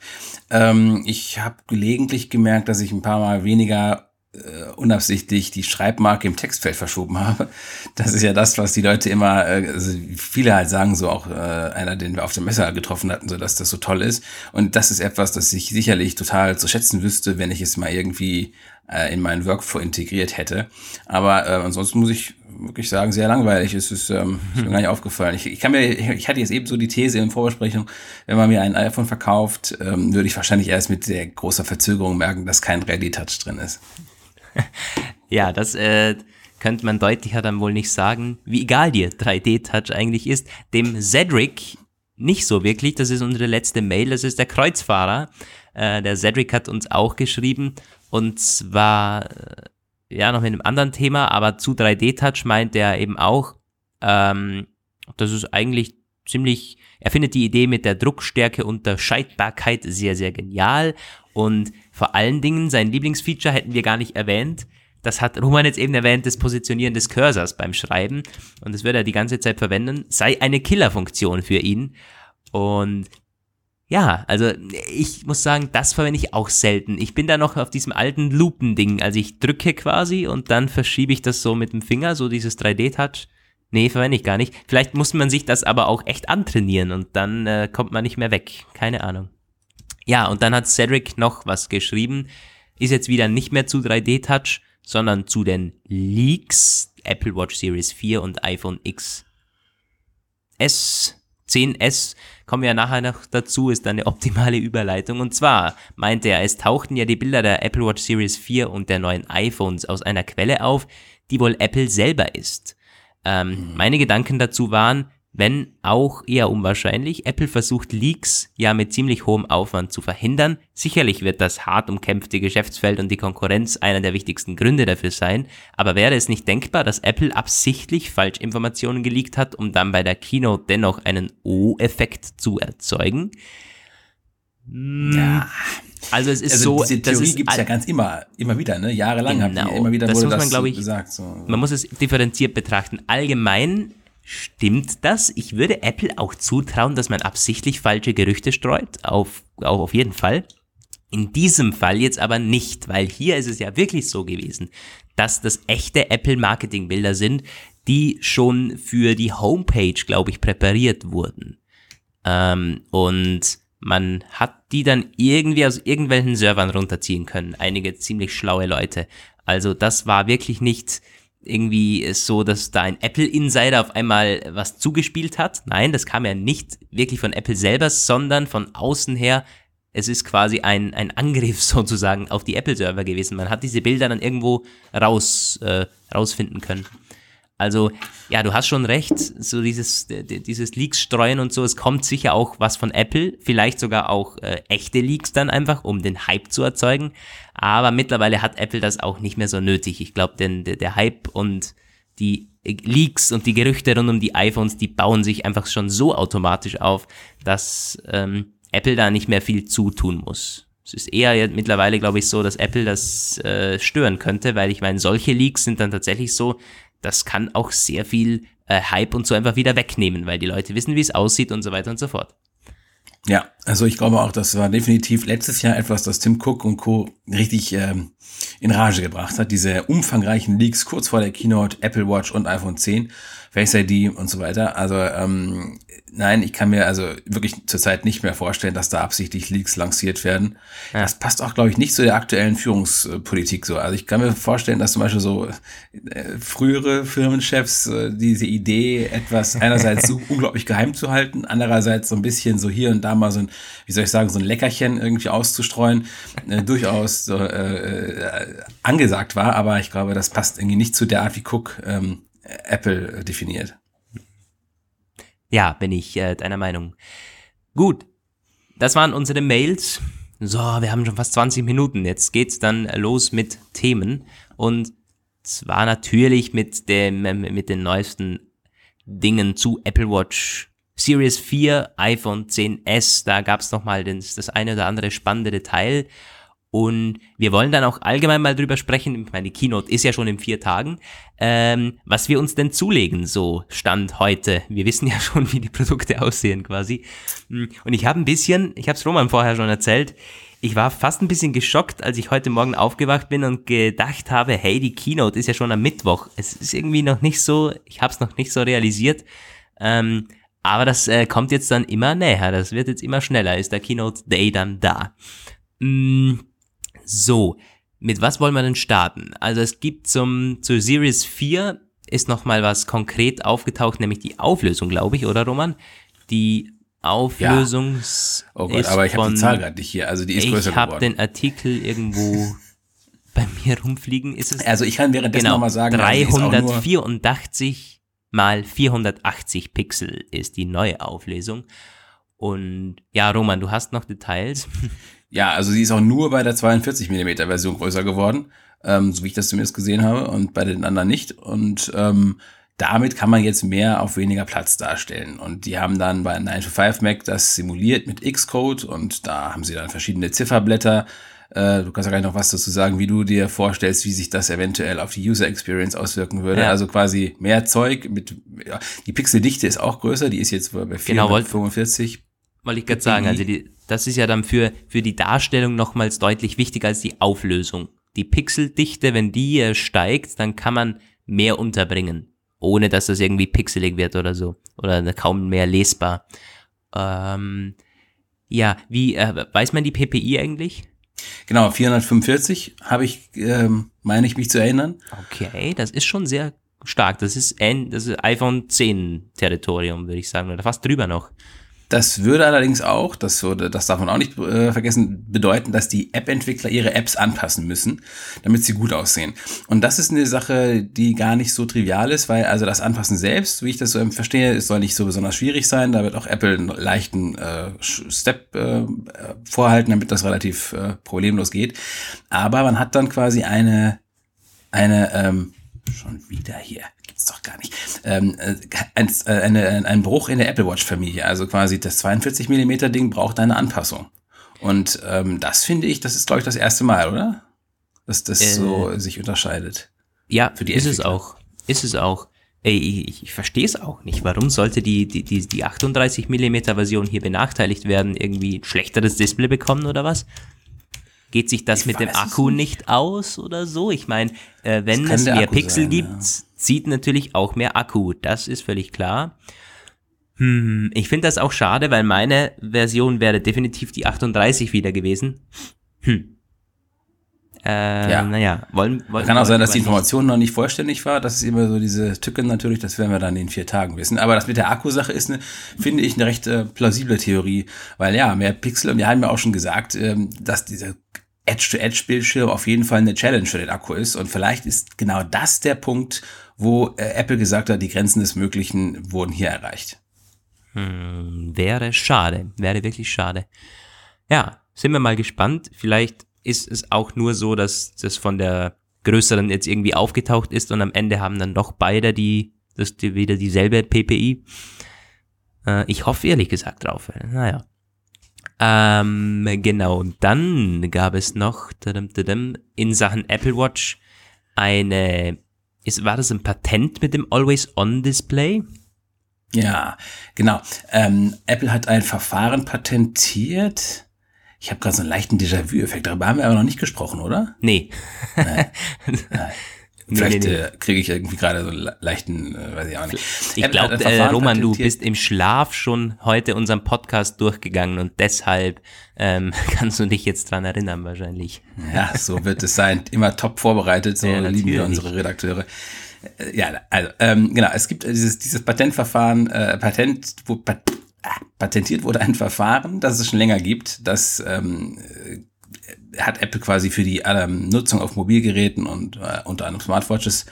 [0.49, 6.27] Ähm, ich habe gelegentlich gemerkt, dass ich ein paar Mal weniger äh, unabsichtlich die Schreibmarke
[6.27, 7.49] im Textfeld verschoben habe.
[7.95, 11.27] Das ist ja das, was die Leute immer, äh, also viele halt sagen, so auch
[11.27, 14.23] äh, einer, den wir auf dem Messer getroffen hatten, so dass das so toll ist.
[14.51, 17.91] Und das ist etwas, das ich sicherlich total zu schätzen wüsste, wenn ich es mal
[17.91, 18.53] irgendwie
[18.91, 20.67] äh, in meinen Workflow integriert hätte.
[21.05, 23.73] Aber äh, ansonsten muss ich wirklich sagen, sehr langweilig.
[23.73, 25.35] Es ist, ähm, ist mir gar nicht aufgefallen.
[25.35, 27.89] Ich, ich kann mir, ich hatte jetzt eben so die These in Vorbesprechung,
[28.25, 32.17] wenn man mir ein iPhone verkauft, ähm, würde ich wahrscheinlich erst mit sehr großer Verzögerung
[32.17, 33.79] merken, dass kein Ready Touch drin ist.
[35.29, 36.15] ja, das äh,
[36.59, 40.47] könnte man deutlicher dann wohl nicht sagen, wie egal dir 3D-Touch eigentlich ist.
[40.73, 41.77] Dem Cedric
[42.15, 42.95] nicht so wirklich.
[42.95, 44.09] Das ist unsere letzte Mail.
[44.09, 45.29] Das ist der Kreuzfahrer.
[45.73, 47.75] Äh, der Cedric hat uns auch geschrieben.
[48.09, 49.63] Und zwar, äh,
[50.09, 53.55] ja, noch mit einem anderen Thema, aber zu 3D-Touch meint er eben auch,
[54.01, 54.67] ähm,
[55.17, 55.95] das ist eigentlich
[56.25, 60.95] ziemlich, er findet die Idee mit der Druckstärke und der Scheidbarkeit sehr, sehr genial.
[61.33, 64.67] Und vor allen Dingen, sein Lieblingsfeature hätten wir gar nicht erwähnt.
[65.01, 68.21] Das hat Roman jetzt eben erwähnt, das Positionieren des Cursors beim Schreiben.
[68.63, 70.05] Und das wird er die ganze Zeit verwenden.
[70.07, 71.95] Sei eine Killerfunktion für ihn.
[72.51, 73.07] Und
[73.87, 74.51] ja, also
[74.93, 76.99] ich muss sagen, das verwende ich auch selten.
[76.99, 79.01] Ich bin da noch auf diesem alten Lupen-Ding.
[79.01, 82.59] Also ich drücke quasi und dann verschiebe ich das so mit dem Finger, so dieses
[82.59, 83.27] 3D-Touch.
[83.71, 84.53] Nee, verwende ich gar nicht.
[84.67, 88.17] Vielleicht muss man sich das aber auch echt antrainieren und dann äh, kommt man nicht
[88.17, 88.67] mehr weg.
[88.75, 89.29] Keine Ahnung.
[90.07, 92.27] Ja, und dann hat Cedric noch was geschrieben.
[92.79, 96.93] Ist jetzt wieder nicht mehr zu 3D-Touch, sondern zu den Leaks.
[97.03, 99.23] Apple Watch Series 4 und iPhone X
[100.57, 101.15] S
[101.49, 102.15] 10S,
[102.45, 105.21] kommen wir ja nachher noch dazu, ist eine optimale Überleitung.
[105.21, 108.89] Und zwar meinte er, es tauchten ja die Bilder der Apple Watch Series 4 und
[108.89, 110.87] der neuen iPhones aus einer Quelle auf,
[111.31, 112.75] die wohl Apple selber ist.
[113.23, 113.77] Ähm, mhm.
[113.77, 117.25] Meine Gedanken dazu waren, wenn auch eher unwahrscheinlich.
[117.25, 120.57] Apple versucht Leaks ja mit ziemlich hohem Aufwand zu verhindern.
[120.73, 125.45] Sicherlich wird das hart umkämpfte Geschäftsfeld und die Konkurrenz einer der wichtigsten Gründe dafür sein,
[125.77, 130.15] aber wäre es nicht denkbar, dass Apple absichtlich Falschinformationen geleakt hat, um dann bei der
[130.15, 133.31] Keynote dennoch einen O-Effekt zu erzeugen?
[134.69, 135.47] Ja.
[136.11, 138.91] Also es ist also so, diese Theorie gibt es ja ganz immer, immer wieder, ne?
[138.91, 141.11] Jahrelang genau, haben die immer wieder das muss man, das ich, gesagt.
[141.11, 141.43] So.
[141.47, 142.99] Man muss es differenziert betrachten.
[143.07, 143.93] Allgemein
[144.29, 145.31] Stimmt das?
[145.37, 149.01] Ich würde Apple auch zutrauen, dass man absichtlich falsche Gerüchte streut.
[149.05, 150.45] Auf, auf, auf jeden Fall.
[151.09, 154.69] In diesem Fall jetzt aber nicht, weil hier ist es ja wirklich so gewesen,
[155.15, 157.43] dass das echte Apple-Marketing-Bilder sind,
[157.87, 161.59] die schon für die Homepage, glaube ich, präpariert wurden.
[162.25, 167.55] Ähm, und man hat die dann irgendwie aus irgendwelchen Servern runterziehen können.
[167.55, 169.07] Einige ziemlich schlaue Leute.
[169.45, 171.01] Also das war wirklich nicht
[171.41, 175.63] irgendwie so, dass da ein Apple Insider auf einmal was zugespielt hat.
[175.65, 179.45] Nein, das kam ja nicht wirklich von Apple selber, sondern von außen her.
[179.93, 183.37] Es ist quasi ein, ein Angriff sozusagen auf die Apple-Server gewesen.
[183.37, 186.85] Man hat diese Bilder dann irgendwo raus, äh, rausfinden können.
[187.59, 187.89] Also,
[188.29, 192.33] ja, du hast schon recht, so dieses, dieses Leaks streuen und so, es kommt sicher
[192.33, 196.51] auch was von Apple, vielleicht sogar auch äh, echte Leaks dann einfach, um den Hype
[196.51, 197.13] zu erzeugen.
[197.55, 200.01] Aber mittlerweile hat Apple das auch nicht mehr so nötig.
[200.01, 201.73] Ich glaube, denn der, der Hype und
[202.19, 206.13] die Leaks und die Gerüchte rund um die iPhones, die bauen sich einfach schon so
[206.13, 207.07] automatisch auf,
[207.43, 210.67] dass ähm, Apple da nicht mehr viel zutun muss.
[210.85, 214.79] Es ist eher mittlerweile, glaube ich, so, dass Apple das äh, stören könnte, weil ich
[214.79, 216.59] meine, solche Leaks sind dann tatsächlich so,
[217.01, 220.75] das kann auch sehr viel äh, Hype und so einfach wieder wegnehmen, weil die Leute
[220.75, 222.35] wissen, wie es aussieht und so weiter und so fort.
[223.27, 226.77] Ja, also ich glaube auch, das war definitiv letztes Jahr etwas, das Tim Cook und
[226.77, 227.09] Co.
[227.29, 228.11] richtig ähm,
[228.61, 229.51] in Rage gebracht hat.
[229.51, 233.11] Diese umfangreichen Leaks kurz vor der Keynote, Apple Watch und iPhone 10,
[233.57, 234.77] Face ID und so weiter.
[234.77, 235.79] Also ähm,
[236.11, 240.23] nein, ich kann mir also wirklich zurzeit nicht mehr vorstellen, dass da absichtlich Leaks lanciert
[240.23, 240.57] werden.
[240.93, 241.01] Ja.
[241.01, 243.79] Das passt auch, glaube ich, nicht zu der aktuellen Führungspolitik so.
[243.79, 245.47] Also ich kann mir vorstellen, dass zum Beispiel so
[246.11, 252.15] äh, frühere Firmenchefs äh, diese Idee, etwas einerseits so unglaublich geheim zu halten, andererseits so
[252.15, 253.49] ein bisschen so hier und da mal so ein,
[253.87, 256.05] wie soll ich sagen, so ein Leckerchen irgendwie auszustreuen,
[256.47, 259.55] äh, durchaus so, äh, äh, angesagt war.
[259.55, 263.77] Aber ich glaube, das passt irgendwie nicht zu der Art, wie Cook ähm, Apple definiert.
[265.49, 266.95] Ja, bin ich äh, deiner Meinung.
[267.75, 268.05] Gut,
[268.77, 270.01] das waren unsere Mails.
[270.39, 272.05] So, wir haben schon fast 20 Minuten.
[272.05, 274.25] Jetzt geht's dann los mit Themen.
[274.55, 274.93] Und
[275.43, 278.39] zwar natürlich mit dem, mit den neuesten
[279.05, 283.25] Dingen zu Apple Watch Series 4, iPhone 10s.
[283.25, 286.07] Da gab's noch mal das, das eine oder andere spannende Detail.
[286.69, 290.11] Und wir wollen dann auch allgemein mal drüber sprechen, ich meine, die Keynote ist ja
[290.11, 290.99] schon in vier Tagen,
[291.37, 294.63] ähm, was wir uns denn zulegen, so Stand heute.
[294.67, 297.05] Wir wissen ja schon, wie die Produkte aussehen quasi.
[297.49, 300.13] Hm, und ich habe ein bisschen, ich habe es Roman vorher schon erzählt,
[300.59, 304.57] ich war fast ein bisschen geschockt, als ich heute Morgen aufgewacht bin und gedacht habe,
[304.57, 306.29] hey, die Keynote ist ja schon am Mittwoch.
[306.35, 309.23] Es ist irgendwie noch nicht so, ich habe es noch nicht so realisiert.
[309.79, 310.27] Ähm,
[310.63, 313.79] aber das äh, kommt jetzt dann immer näher, das wird jetzt immer schneller, ist der
[313.79, 315.13] Keynote Day dann da.
[315.79, 316.39] Mm,
[317.09, 317.57] so,
[317.99, 319.31] mit was wollen wir denn starten?
[319.39, 324.89] Also es gibt zum, zur Series 4 ist nochmal was konkret aufgetaucht, nämlich die Auflösung,
[324.89, 325.75] glaube ich, oder Roman?
[326.29, 327.95] Die Auflösung.
[327.95, 328.01] Ja.
[328.55, 330.09] Oh Gott, aber ich habe die Zahl gerade nicht hier.
[330.09, 330.71] Also die ist größer geworden.
[330.71, 332.55] Ich habe den Artikel irgendwo
[333.33, 334.35] bei mir rumfliegen.
[334.35, 334.65] Ist es?
[334.65, 341.63] Also ich kann währenddessen genau, nochmal sagen, 384 mal 480 Pixel ist die neue Auflösung.
[342.35, 344.67] Und ja, Roman, du hast noch Details.
[345.29, 348.51] Ja, also sie ist auch nur bei der 42 mm Version größer geworden,
[348.83, 351.33] ähm, so wie ich das zumindest gesehen habe, und bei den anderen nicht.
[351.33, 352.37] Und ähm,
[352.77, 355.39] damit kann man jetzt mehr auf weniger Platz darstellen.
[355.39, 356.63] Und die haben dann bei 9
[357.01, 361.07] Mac das simuliert mit Xcode und da haben sie dann verschiedene Zifferblätter.
[361.49, 364.29] Äh, du kannst ja gleich noch was dazu sagen, wie du dir vorstellst, wie sich
[364.29, 366.61] das eventuell auf die User Experience auswirken würde.
[366.61, 366.69] Ja.
[366.69, 368.35] Also quasi mehr Zeug mit,
[368.65, 372.13] ja, die Pixeldichte ist auch größer, die ist jetzt bei 445.
[372.13, 372.26] Genau,
[372.67, 376.19] wollte ich gerade sagen, also die, das ist ja dann für, für die Darstellung nochmals
[376.19, 377.89] deutlich wichtiger als die Auflösung.
[378.15, 383.47] Die Pixeldichte, wenn die äh, steigt, dann kann man mehr unterbringen, ohne dass das irgendwie
[383.47, 384.55] pixelig wird oder so.
[384.77, 386.25] Oder kaum mehr lesbar.
[386.95, 387.75] Ähm,
[388.49, 390.83] ja, wie, äh, weiß man die PPI eigentlich?
[391.47, 394.95] Genau, 445 habe ich, ähm, meine ich mich zu erinnern.
[395.31, 396.53] Okay, das ist schon sehr
[396.83, 397.19] stark.
[397.19, 401.31] Das ist, ein, das ist iPhone 10 Territorium, würde ich sagen, oder fast drüber noch.
[401.89, 405.87] Das würde allerdings auch, das, würde, das darf man auch nicht äh, vergessen, bedeuten, dass
[405.87, 408.01] die App-Entwickler ihre Apps anpassen müssen,
[408.43, 409.33] damit sie gut aussehen.
[409.67, 413.17] Und das ist eine Sache, die gar nicht so trivial ist, weil also das Anpassen
[413.17, 415.93] selbst, wie ich das so verstehe, es soll nicht so besonders schwierig sein.
[415.93, 418.85] Da wird auch Apple einen leichten äh, Step äh,
[419.45, 421.77] vorhalten, damit das relativ äh, problemlos geht.
[422.29, 423.99] Aber man hat dann quasi eine,
[424.71, 425.53] eine ähm,
[425.91, 427.73] schon wieder hier gibt's doch gar nicht.
[428.03, 428.55] Ähm, äh,
[428.95, 431.25] ein, äh, eine, ein Bruch in der Apple Watch Familie.
[431.25, 434.07] Also quasi das 42 mm Ding braucht eine Anpassung.
[434.59, 437.43] Und ähm, das finde ich, das ist glaube ich das erste Mal, oder?
[438.05, 439.91] Dass das äh, so sich unterscheidet.
[440.27, 441.35] Ja, für die ist es auch.
[441.67, 442.27] Ist es auch.
[442.63, 444.23] Ey, ich, ich verstehe es auch nicht.
[444.23, 448.15] Warum sollte die, die, die, die 38 mm Version hier benachteiligt werden?
[448.15, 450.25] Irgendwie ein schlechteres Display bekommen oder was?
[451.37, 453.91] Geht sich das ich mit dem Akku nicht aus oder so?
[453.91, 454.31] Ich meine,
[454.63, 456.19] äh, wenn es mehr Akku Pixel sein, gibt, ja.
[456.55, 458.13] zieht natürlich auch mehr Akku.
[458.13, 459.37] Das ist völlig klar.
[460.37, 465.41] Hm, ich finde das auch schade, weil meine Version wäre definitiv die 38 wieder gewesen.
[465.99, 466.39] Hm.
[467.63, 468.23] Äh, ja.
[468.23, 470.31] Naja, wollen, wollen Kann auch sein, dass die Information nicht.
[470.31, 471.21] noch nicht vollständig war.
[471.21, 474.17] Das ist immer so diese Tücke natürlich, das werden wir dann in vier Tagen wissen.
[474.17, 475.39] Aber das mit der Akkusache ist, eine,
[475.77, 477.67] finde ich, eine recht äh, plausible Theorie.
[477.99, 480.95] Weil ja, mehr Pixel, und wir haben ja auch schon gesagt, ähm, dass dieser
[481.47, 484.15] Edge-to-Edge-Bildschirm auf jeden Fall eine Challenge für den Akku ist.
[484.15, 486.21] Und vielleicht ist genau das der Punkt,
[486.57, 489.99] wo äh, Apple gesagt hat, die Grenzen des Möglichen wurden hier erreicht.
[490.73, 493.45] Hm, wäre schade, wäre wirklich schade.
[494.29, 495.71] Ja, sind wir mal gespannt.
[495.73, 500.71] Vielleicht ist es auch nur so, dass das von der größeren jetzt irgendwie aufgetaucht ist
[500.71, 504.43] und am Ende haben dann doch beide die, das die, wieder dieselbe PPI.
[505.65, 507.11] Äh, ich hoffe ehrlich gesagt drauf.
[507.31, 507.65] Naja.
[508.59, 511.71] Ähm, genau, und dann gab es noch
[512.75, 513.99] in Sachen Apple Watch
[514.55, 515.37] eine,
[515.83, 518.63] ist, war das ein Patent mit dem Always-On-Display?
[519.53, 519.97] Ja,
[520.35, 520.61] genau.
[520.91, 524.05] Ähm, Apple hat ein Verfahren patentiert.
[524.59, 526.07] Ich habe gerade so einen leichten Déjà-vu-Effekt.
[526.07, 527.55] Darüber haben wir aber noch nicht gesprochen, oder?
[527.61, 527.91] Nee.
[528.35, 528.71] Nein.
[529.29, 529.51] Nein.
[530.09, 530.61] Vielleicht nee, nee, nee.
[530.61, 533.23] äh, kriege ich irgendwie gerade so einen leichten, äh, weiß ich auch nicht.
[533.55, 538.81] Ich glaube, äh, Roman, du bist im Schlaf schon heute unseren Podcast durchgegangen und deshalb
[539.17, 541.61] ähm, kannst du dich jetzt dran erinnern wahrscheinlich.
[541.93, 543.03] Ja, so wird es sein.
[543.11, 545.65] Immer top vorbereitet, so ja, lieben wir unsere Redakteure.
[546.37, 550.81] Äh, ja, also ähm, genau, es gibt dieses, dieses Patentverfahren, äh, Patent, wo pat
[551.59, 554.97] patentiert wurde ein Verfahren, das es schon länger gibt, das ähm,
[556.17, 560.45] hat Apple quasi für die ähm, Nutzung auf Mobilgeräten und äh, unter anderem Smartwatches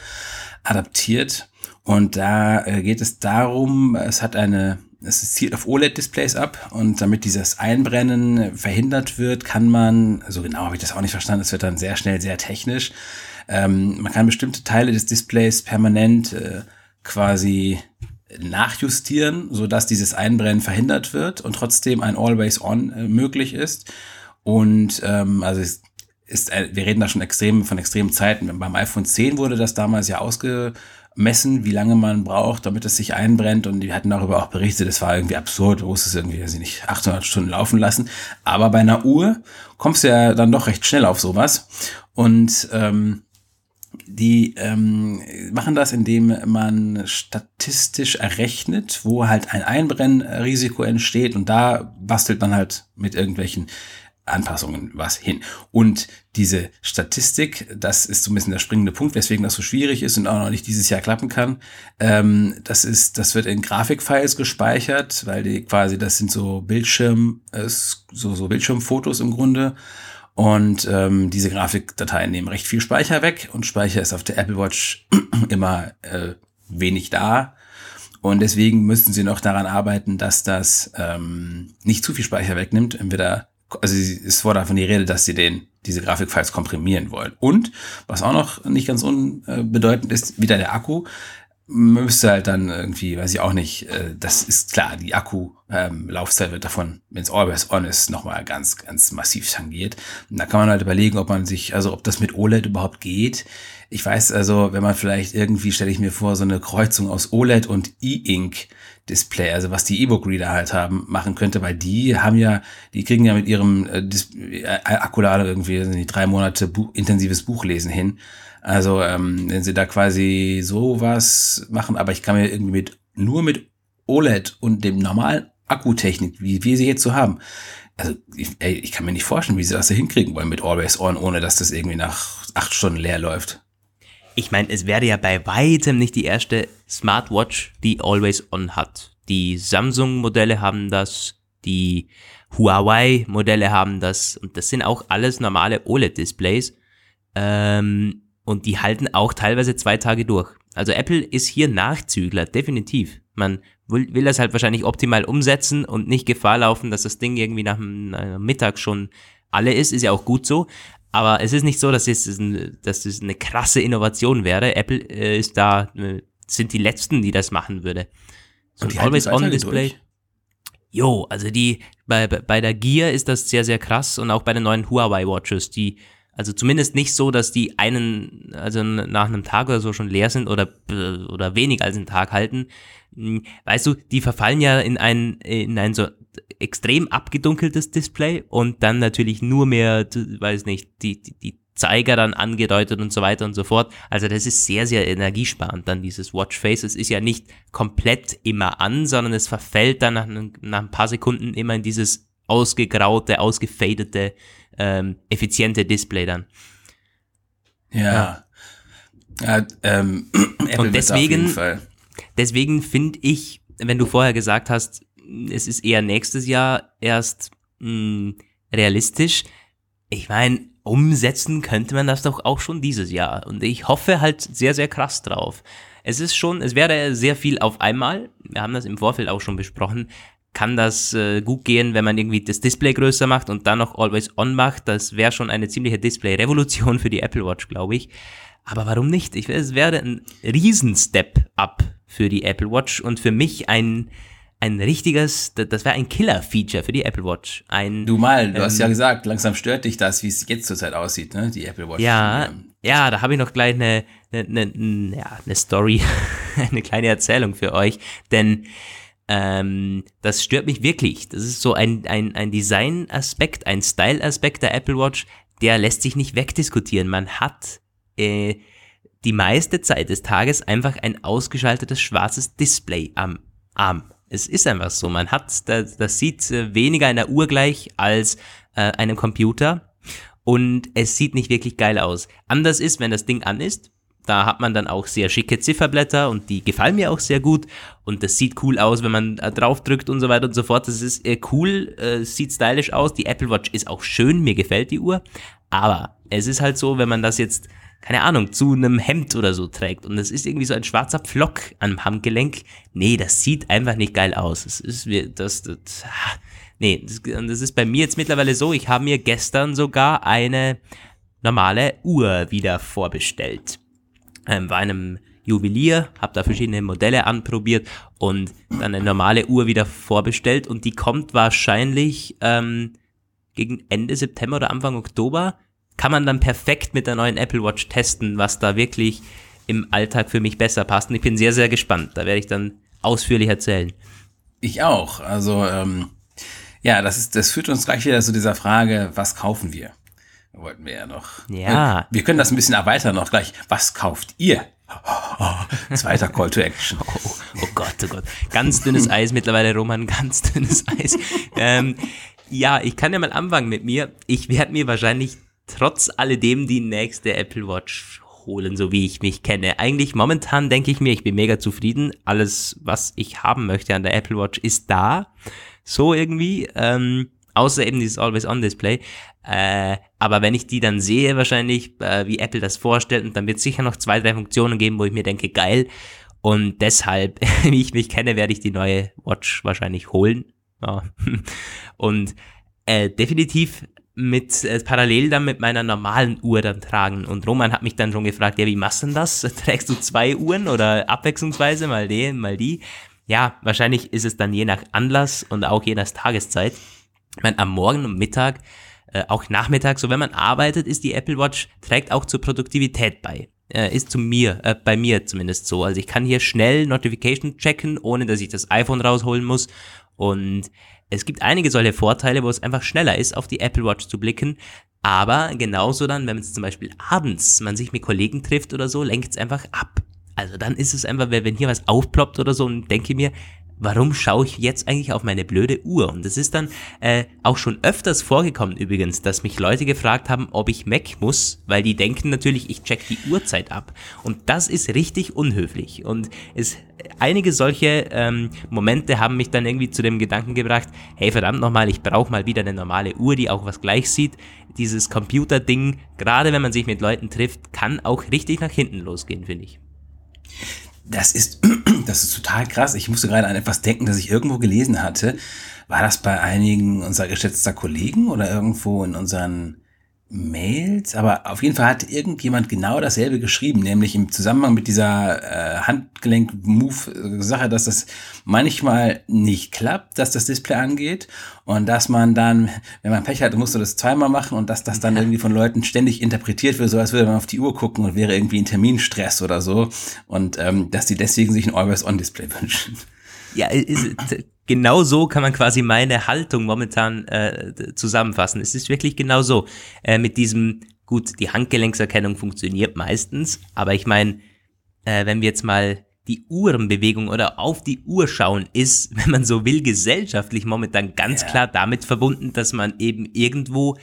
[0.63, 1.49] adaptiert.
[1.83, 6.99] Und da äh, geht es darum, es hat eine, es zielt auf OLED-Displays ab und
[6.99, 11.41] damit dieses Einbrennen verhindert wird, kann man, so genau habe ich das auch nicht verstanden,
[11.41, 12.91] es wird dann sehr schnell sehr technisch.
[13.47, 16.61] Ähm, man kann bestimmte Teile des Displays permanent äh,
[17.03, 17.79] quasi
[18.39, 23.91] nachjustieren, so dass dieses Einbrennen verhindert wird und trotzdem ein Always On äh, möglich ist.
[24.45, 25.81] Und ähm, also es
[26.27, 28.59] ist, wir reden da schon extrem von extremen Zeiten.
[28.59, 33.15] Beim iPhone 10 wurde das damals ja ausgemessen, wie lange man braucht, damit es sich
[33.15, 33.65] einbrennt.
[33.65, 36.53] Und die hatten darüber auch berichtet, es war irgendwie absurd, du musst es irgendwie, weiß
[36.53, 38.07] ich nicht, 800 Stunden laufen lassen.
[38.43, 39.41] Aber bei einer Uhr
[39.77, 41.67] kommst du ja dann doch recht schnell auf sowas.
[42.13, 43.23] Und ähm,
[44.05, 51.95] die ähm, machen das, indem man statistisch errechnet, wo halt ein Einbrennrisiko entsteht und da
[51.99, 53.67] bastelt man halt mit irgendwelchen
[54.25, 55.43] Anpassungen was hin.
[55.71, 60.03] Und diese Statistik, das ist so ein bisschen der springende Punkt, weswegen das so schwierig
[60.03, 61.57] ist und auch noch nicht dieses Jahr klappen kann.
[61.99, 67.41] Ähm, das ist, das wird in Grafikfiles gespeichert, weil die quasi, das sind so Bildschirm,
[67.67, 69.75] so, so Bildschirmfotos im Grunde.
[70.33, 74.57] Und ähm, diese Grafikdateien nehmen recht viel Speicher weg und Speicher ist auf der Apple
[74.57, 75.07] Watch
[75.49, 76.33] immer äh,
[76.67, 77.55] wenig da.
[78.21, 82.95] Und deswegen müssten sie noch daran arbeiten, dass das ähm, nicht zu viel Speicher wegnimmt.
[82.95, 83.49] Entweder
[83.81, 87.33] also es wurde davon die Rede, dass sie den, diese Grafikfiles komprimieren wollen.
[87.39, 87.71] Und
[88.07, 91.05] was auch noch nicht ganz unbedeutend ist, wieder der Akku.
[91.67, 96.07] Müsste halt dann irgendwie, weiß ich auch nicht, äh, das ist klar, die Akku-Laufzeit ähm,
[96.07, 99.95] wird davon, wenn es always on ist, nochmal ganz, ganz massiv tangiert.
[100.29, 103.01] Und da kann man halt überlegen, ob man sich, also ob das mit OLED überhaupt
[103.01, 103.45] geht.
[103.89, 107.33] Ich weiß also, wenn man vielleicht irgendwie, stelle ich mir vor, so eine Kreuzung aus
[107.33, 108.67] OLED und E-Ink
[109.09, 113.25] Display, also was die E-Book-Reader halt haben, machen könnte, weil die haben ja, die kriegen
[113.25, 113.99] ja mit ihrem äh,
[114.63, 118.19] äh, Akkulade irgendwie die drei Monate Buch, intensives Buchlesen hin.
[118.61, 123.43] Also ähm, wenn sie da quasi sowas machen, aber ich kann mir irgendwie mit nur
[123.43, 123.69] mit
[124.07, 127.39] OLED und dem normalen Akkutechnik, wie wir sie jetzt so haben,
[127.97, 130.63] also ich, ey, ich kann mir nicht vorstellen, wie sie das da hinkriegen wollen mit
[130.63, 133.65] Always On, ohne dass das irgendwie nach acht Stunden leer läuft
[134.35, 139.15] ich meine, es wäre ja bei weitem nicht die erste Smartwatch, die Always On hat.
[139.29, 142.09] Die Samsung-Modelle haben das, die
[142.57, 146.77] Huawei-Modelle haben das und das sind auch alles normale OLED-Displays.
[147.33, 150.51] Ähm, und die halten auch teilweise zwei Tage durch.
[150.75, 153.21] Also Apple ist hier Nachzügler, definitiv.
[153.33, 157.37] Man will, will das halt wahrscheinlich optimal umsetzen und nicht Gefahr laufen, dass das Ding
[157.37, 159.09] irgendwie nach dem Mittag schon
[159.51, 160.67] alle ist, ist ja auch gut so.
[161.11, 162.25] Aber es ist nicht so, dass es,
[162.81, 164.75] dass es eine krasse Innovation wäre.
[164.75, 168.09] Apple äh, ist da, äh, sind die letzten, die das machen würde.
[168.73, 169.93] So ein Always-On-Display.
[170.91, 174.53] Jo, also die, bei, bei der Gear ist das sehr, sehr krass und auch bei
[174.53, 175.97] den neuen Huawei Watches, die,
[176.35, 180.29] also zumindest nicht so, dass die einen, also nach einem Tag oder so schon leer
[180.29, 182.67] sind oder, oder weniger als einen Tag halten.
[183.15, 186.07] Hm, weißt du, die verfallen ja in ein, in ein so
[186.59, 192.33] extrem abgedunkeltes Display und dann natürlich nur mehr, weiß nicht, die, die, die Zeiger dann
[192.33, 193.93] angedeutet und so weiter und so fort.
[194.09, 196.83] Also das ist sehr, sehr energiesparend dann dieses Watchface.
[196.83, 200.27] Es ist ja nicht komplett immer an, sondern es verfällt dann nach,
[200.61, 204.33] nach ein paar Sekunden immer in dieses ausgegraute, ausgefadete,
[204.77, 206.45] ähm, effiziente Display dann.
[207.91, 208.03] Ja.
[208.03, 208.45] ja.
[209.41, 210.31] ja ähm,
[210.77, 211.53] und deswegen,
[212.37, 215.05] deswegen finde ich, wenn du vorher gesagt hast,
[215.49, 218.37] es ist eher nächstes Jahr erst mh, hm,
[218.73, 219.43] realistisch.
[220.09, 223.47] Ich meine, umsetzen könnte man das doch auch schon dieses Jahr.
[223.47, 225.63] Und ich hoffe halt sehr, sehr krass drauf.
[226.03, 228.29] Es ist schon, es wäre sehr viel auf einmal.
[228.43, 230.09] Wir haben das im Vorfeld auch schon besprochen.
[230.55, 233.95] Kann das äh, gut gehen, wenn man irgendwie das Display größer macht und dann noch
[233.97, 234.87] Always On macht?
[234.87, 238.07] Das wäre schon eine ziemliche Display-Revolution für die Apple Watch, glaube ich.
[238.63, 239.35] Aber warum nicht?
[239.35, 244.09] Ich, es wäre ein Riesen-Step-Up für die Apple Watch und für mich ein,
[244.61, 247.65] ein richtiges, das wäre ein Killer-Feature für die Apple Watch.
[247.67, 250.67] Ein, du mal, du ähm, hast ja gesagt, langsam stört dich das, wie es jetzt
[250.67, 251.51] zurzeit aussieht, ne?
[251.51, 251.99] Die Apple Watch.
[251.99, 256.01] Ja, ja, da habe ich noch gleich eine, eine, eine, ja, eine Story,
[256.71, 257.99] eine kleine Erzählung für euch.
[258.31, 258.67] Denn
[259.27, 261.29] Ähm, das stört mich wirklich.
[261.29, 265.25] Das ist so ein, ein, ein Design-Aspekt, ein Style-Aspekt der Apple Watch,
[265.61, 267.07] der lässt sich nicht wegdiskutieren.
[267.07, 267.81] Man hat
[268.17, 268.55] äh,
[269.23, 273.39] die meiste Zeit des Tages einfach ein ausgeschaltetes schwarzes Display am
[273.73, 274.11] Arm.
[274.29, 275.09] Es ist einfach so.
[275.09, 278.37] Man hat, das, das sieht äh, weniger einer Uhr gleich als
[278.75, 279.93] äh, einem Computer
[280.43, 282.27] und es sieht nicht wirklich geil aus.
[282.47, 283.91] Anders ist, wenn das Ding an ist.
[284.25, 287.67] Da hat man dann auch sehr schicke Zifferblätter und die gefallen mir auch sehr gut.
[288.03, 290.87] Und das sieht cool aus, wenn man äh, draufdrückt und so weiter und so fort.
[290.87, 293.13] Das ist äh, cool, äh, sieht stylisch aus.
[293.13, 295.21] Die Apple Watch ist auch schön, mir gefällt die Uhr.
[295.69, 297.69] Aber es ist halt so, wenn man das jetzt
[298.05, 301.17] keine Ahnung, zu einem Hemd oder so trägt und es ist irgendwie so ein schwarzer
[301.17, 302.61] Pflock am Handgelenk.
[302.93, 304.65] Nee, das sieht einfach nicht geil aus.
[304.67, 306.05] Es ist wie, das, das,
[306.77, 310.77] nee, das, das ist bei mir jetzt mittlerweile so, ich habe mir gestern sogar eine
[311.41, 313.79] normale Uhr wieder vorbestellt.
[314.47, 319.85] Ähm, bei einem Juwelier, habe da verschiedene Modelle anprobiert und dann eine normale Uhr wieder
[319.85, 322.93] vorbestellt und die kommt wahrscheinlich ähm,
[323.53, 325.57] gegen Ende September oder Anfang Oktober
[325.97, 329.21] kann man dann perfekt mit der neuen Apple Watch testen, was da wirklich
[329.67, 331.09] im Alltag für mich besser passt.
[331.09, 332.11] Und ich bin sehr, sehr gespannt.
[332.15, 333.93] Da werde ich dann ausführlich erzählen.
[334.61, 335.19] Ich auch.
[335.19, 336.09] Also, ähm,
[336.81, 339.91] ja, das ist, das führt uns gleich wieder zu dieser Frage, was kaufen wir?
[340.57, 341.47] Wollten wir ja noch.
[341.49, 342.07] Ja.
[342.11, 343.53] Wir können das ein bisschen erweitern noch gleich.
[343.67, 344.65] Was kauft ihr?
[345.93, 346.99] zweiter Call to Action.
[347.01, 348.23] Oh, oh, Gott, oh Gott.
[348.51, 351.17] Ganz dünnes Eis mittlerweile, Roman, ganz dünnes Eis.
[351.55, 351.95] Ähm,
[352.49, 354.11] ja, ich kann ja mal anfangen mit mir.
[354.27, 355.37] Ich werde mir wahrscheinlich
[355.67, 359.79] trotz alledem die nächste Apple Watch holen, so wie ich mich kenne.
[359.79, 362.11] Eigentlich momentan denke ich mir, ich bin mega zufrieden.
[362.23, 365.27] Alles, was ich haben möchte an der Apple Watch, ist da.
[365.83, 366.69] So irgendwie.
[366.75, 368.99] Ähm, außer eben dieses Always-On-Display.
[369.45, 373.47] Äh, aber wenn ich die dann sehe, wahrscheinlich, äh, wie Apple das vorstellt, und dann
[373.47, 375.87] wird es sicher noch zwei, drei Funktionen geben, wo ich mir denke, geil.
[376.41, 380.45] Und deshalb, wie ich mich kenne, werde ich die neue Watch wahrscheinlich holen.
[380.81, 381.03] Ja.
[381.97, 382.35] Und
[382.85, 387.25] äh, definitiv mit äh, parallel dann mit meiner normalen Uhr dann tragen.
[387.25, 389.41] Und Roman hat mich dann schon gefragt, ja, wie machst du denn das?
[389.65, 392.81] Trägst du zwei Uhren oder abwechslungsweise mal die, mal die?
[393.27, 396.73] Ja, wahrscheinlich ist es dann je nach Anlass und auch je nach Tageszeit.
[397.37, 398.59] Ich meine, am Morgen und Mittag,
[399.15, 403.21] äh, auch Nachmittag, so wenn man arbeitet, ist die Apple Watch, trägt auch zur Produktivität
[403.21, 403.47] bei.
[403.69, 405.85] Äh, ist zu mir, äh, bei mir zumindest so.
[405.85, 409.67] Also ich kann hier schnell Notification checken, ohne dass ich das iPhone rausholen muss.
[410.17, 410.69] Und
[411.09, 414.19] es gibt einige solche Vorteile, wo es einfach schneller ist, auf die Apple Watch zu
[414.19, 414.57] blicken.
[415.01, 419.01] Aber genauso dann, wenn man zum Beispiel abends man sich mit Kollegen trifft oder so,
[419.01, 420.01] lenkt es einfach ab.
[420.35, 423.31] Also dann ist es einfach, wenn hier was aufploppt oder so und denke mir,
[423.77, 426.11] warum schaue ich jetzt eigentlich auf meine blöde Uhr?
[426.11, 426.69] Und es ist dann
[427.01, 431.63] äh, auch schon öfters vorgekommen übrigens, dass mich Leute gefragt haben, ob ich Mac muss,
[431.67, 433.93] weil die denken natürlich, ich check die Uhrzeit ab.
[434.23, 436.05] Und das ist richtig unhöflich.
[436.05, 436.77] Und es,
[437.19, 441.89] einige solche ähm, Momente haben mich dann irgendwie zu dem Gedanken gebracht, hey verdammt nochmal,
[441.89, 444.33] ich brauche mal wieder eine normale Uhr, die auch was gleich sieht.
[444.77, 449.45] Dieses Computer-Ding, gerade wenn man sich mit Leuten trifft, kann auch richtig nach hinten losgehen,
[449.45, 449.79] finde ich.
[451.05, 451.61] Das ist,
[452.05, 452.95] das ist total krass.
[452.95, 455.37] Ich musste gerade an etwas denken, das ich irgendwo gelesen hatte.
[455.87, 459.77] War das bei einigen unserer geschätzter Kollegen oder irgendwo in unseren
[460.27, 465.43] Mails, aber auf jeden Fall hat irgendjemand genau dasselbe geschrieben, nämlich im Zusammenhang mit dieser
[465.43, 468.07] äh, Handgelenk-Move-Sache, dass das
[468.43, 471.27] manchmal nicht klappt, dass das Display angeht
[471.63, 472.69] und dass man dann,
[473.03, 475.51] wenn man Pech hat, musst du das zweimal machen und dass das dann irgendwie von
[475.51, 478.59] Leuten ständig interpretiert wird, so als würde man auf die Uhr gucken und wäre irgendwie
[478.59, 479.89] ein Terminstress oder so
[480.25, 482.97] und ähm, dass die deswegen sich ein Always-On-Display wünschen.
[483.53, 484.15] Ja, ist,
[484.67, 488.61] genau so kann man quasi meine Haltung momentan äh, zusammenfassen.
[488.61, 489.67] Es ist wirklich genau so.
[490.03, 494.39] Äh, mit diesem, gut, die Handgelenkserkennung funktioniert meistens, aber ich meine,
[495.05, 499.45] äh, wenn wir jetzt mal die Uhrenbewegung oder auf die Uhr schauen, ist, wenn man
[499.45, 501.47] so will, gesellschaftlich momentan ganz ja.
[501.47, 503.97] klar damit verbunden, dass man eben irgendwo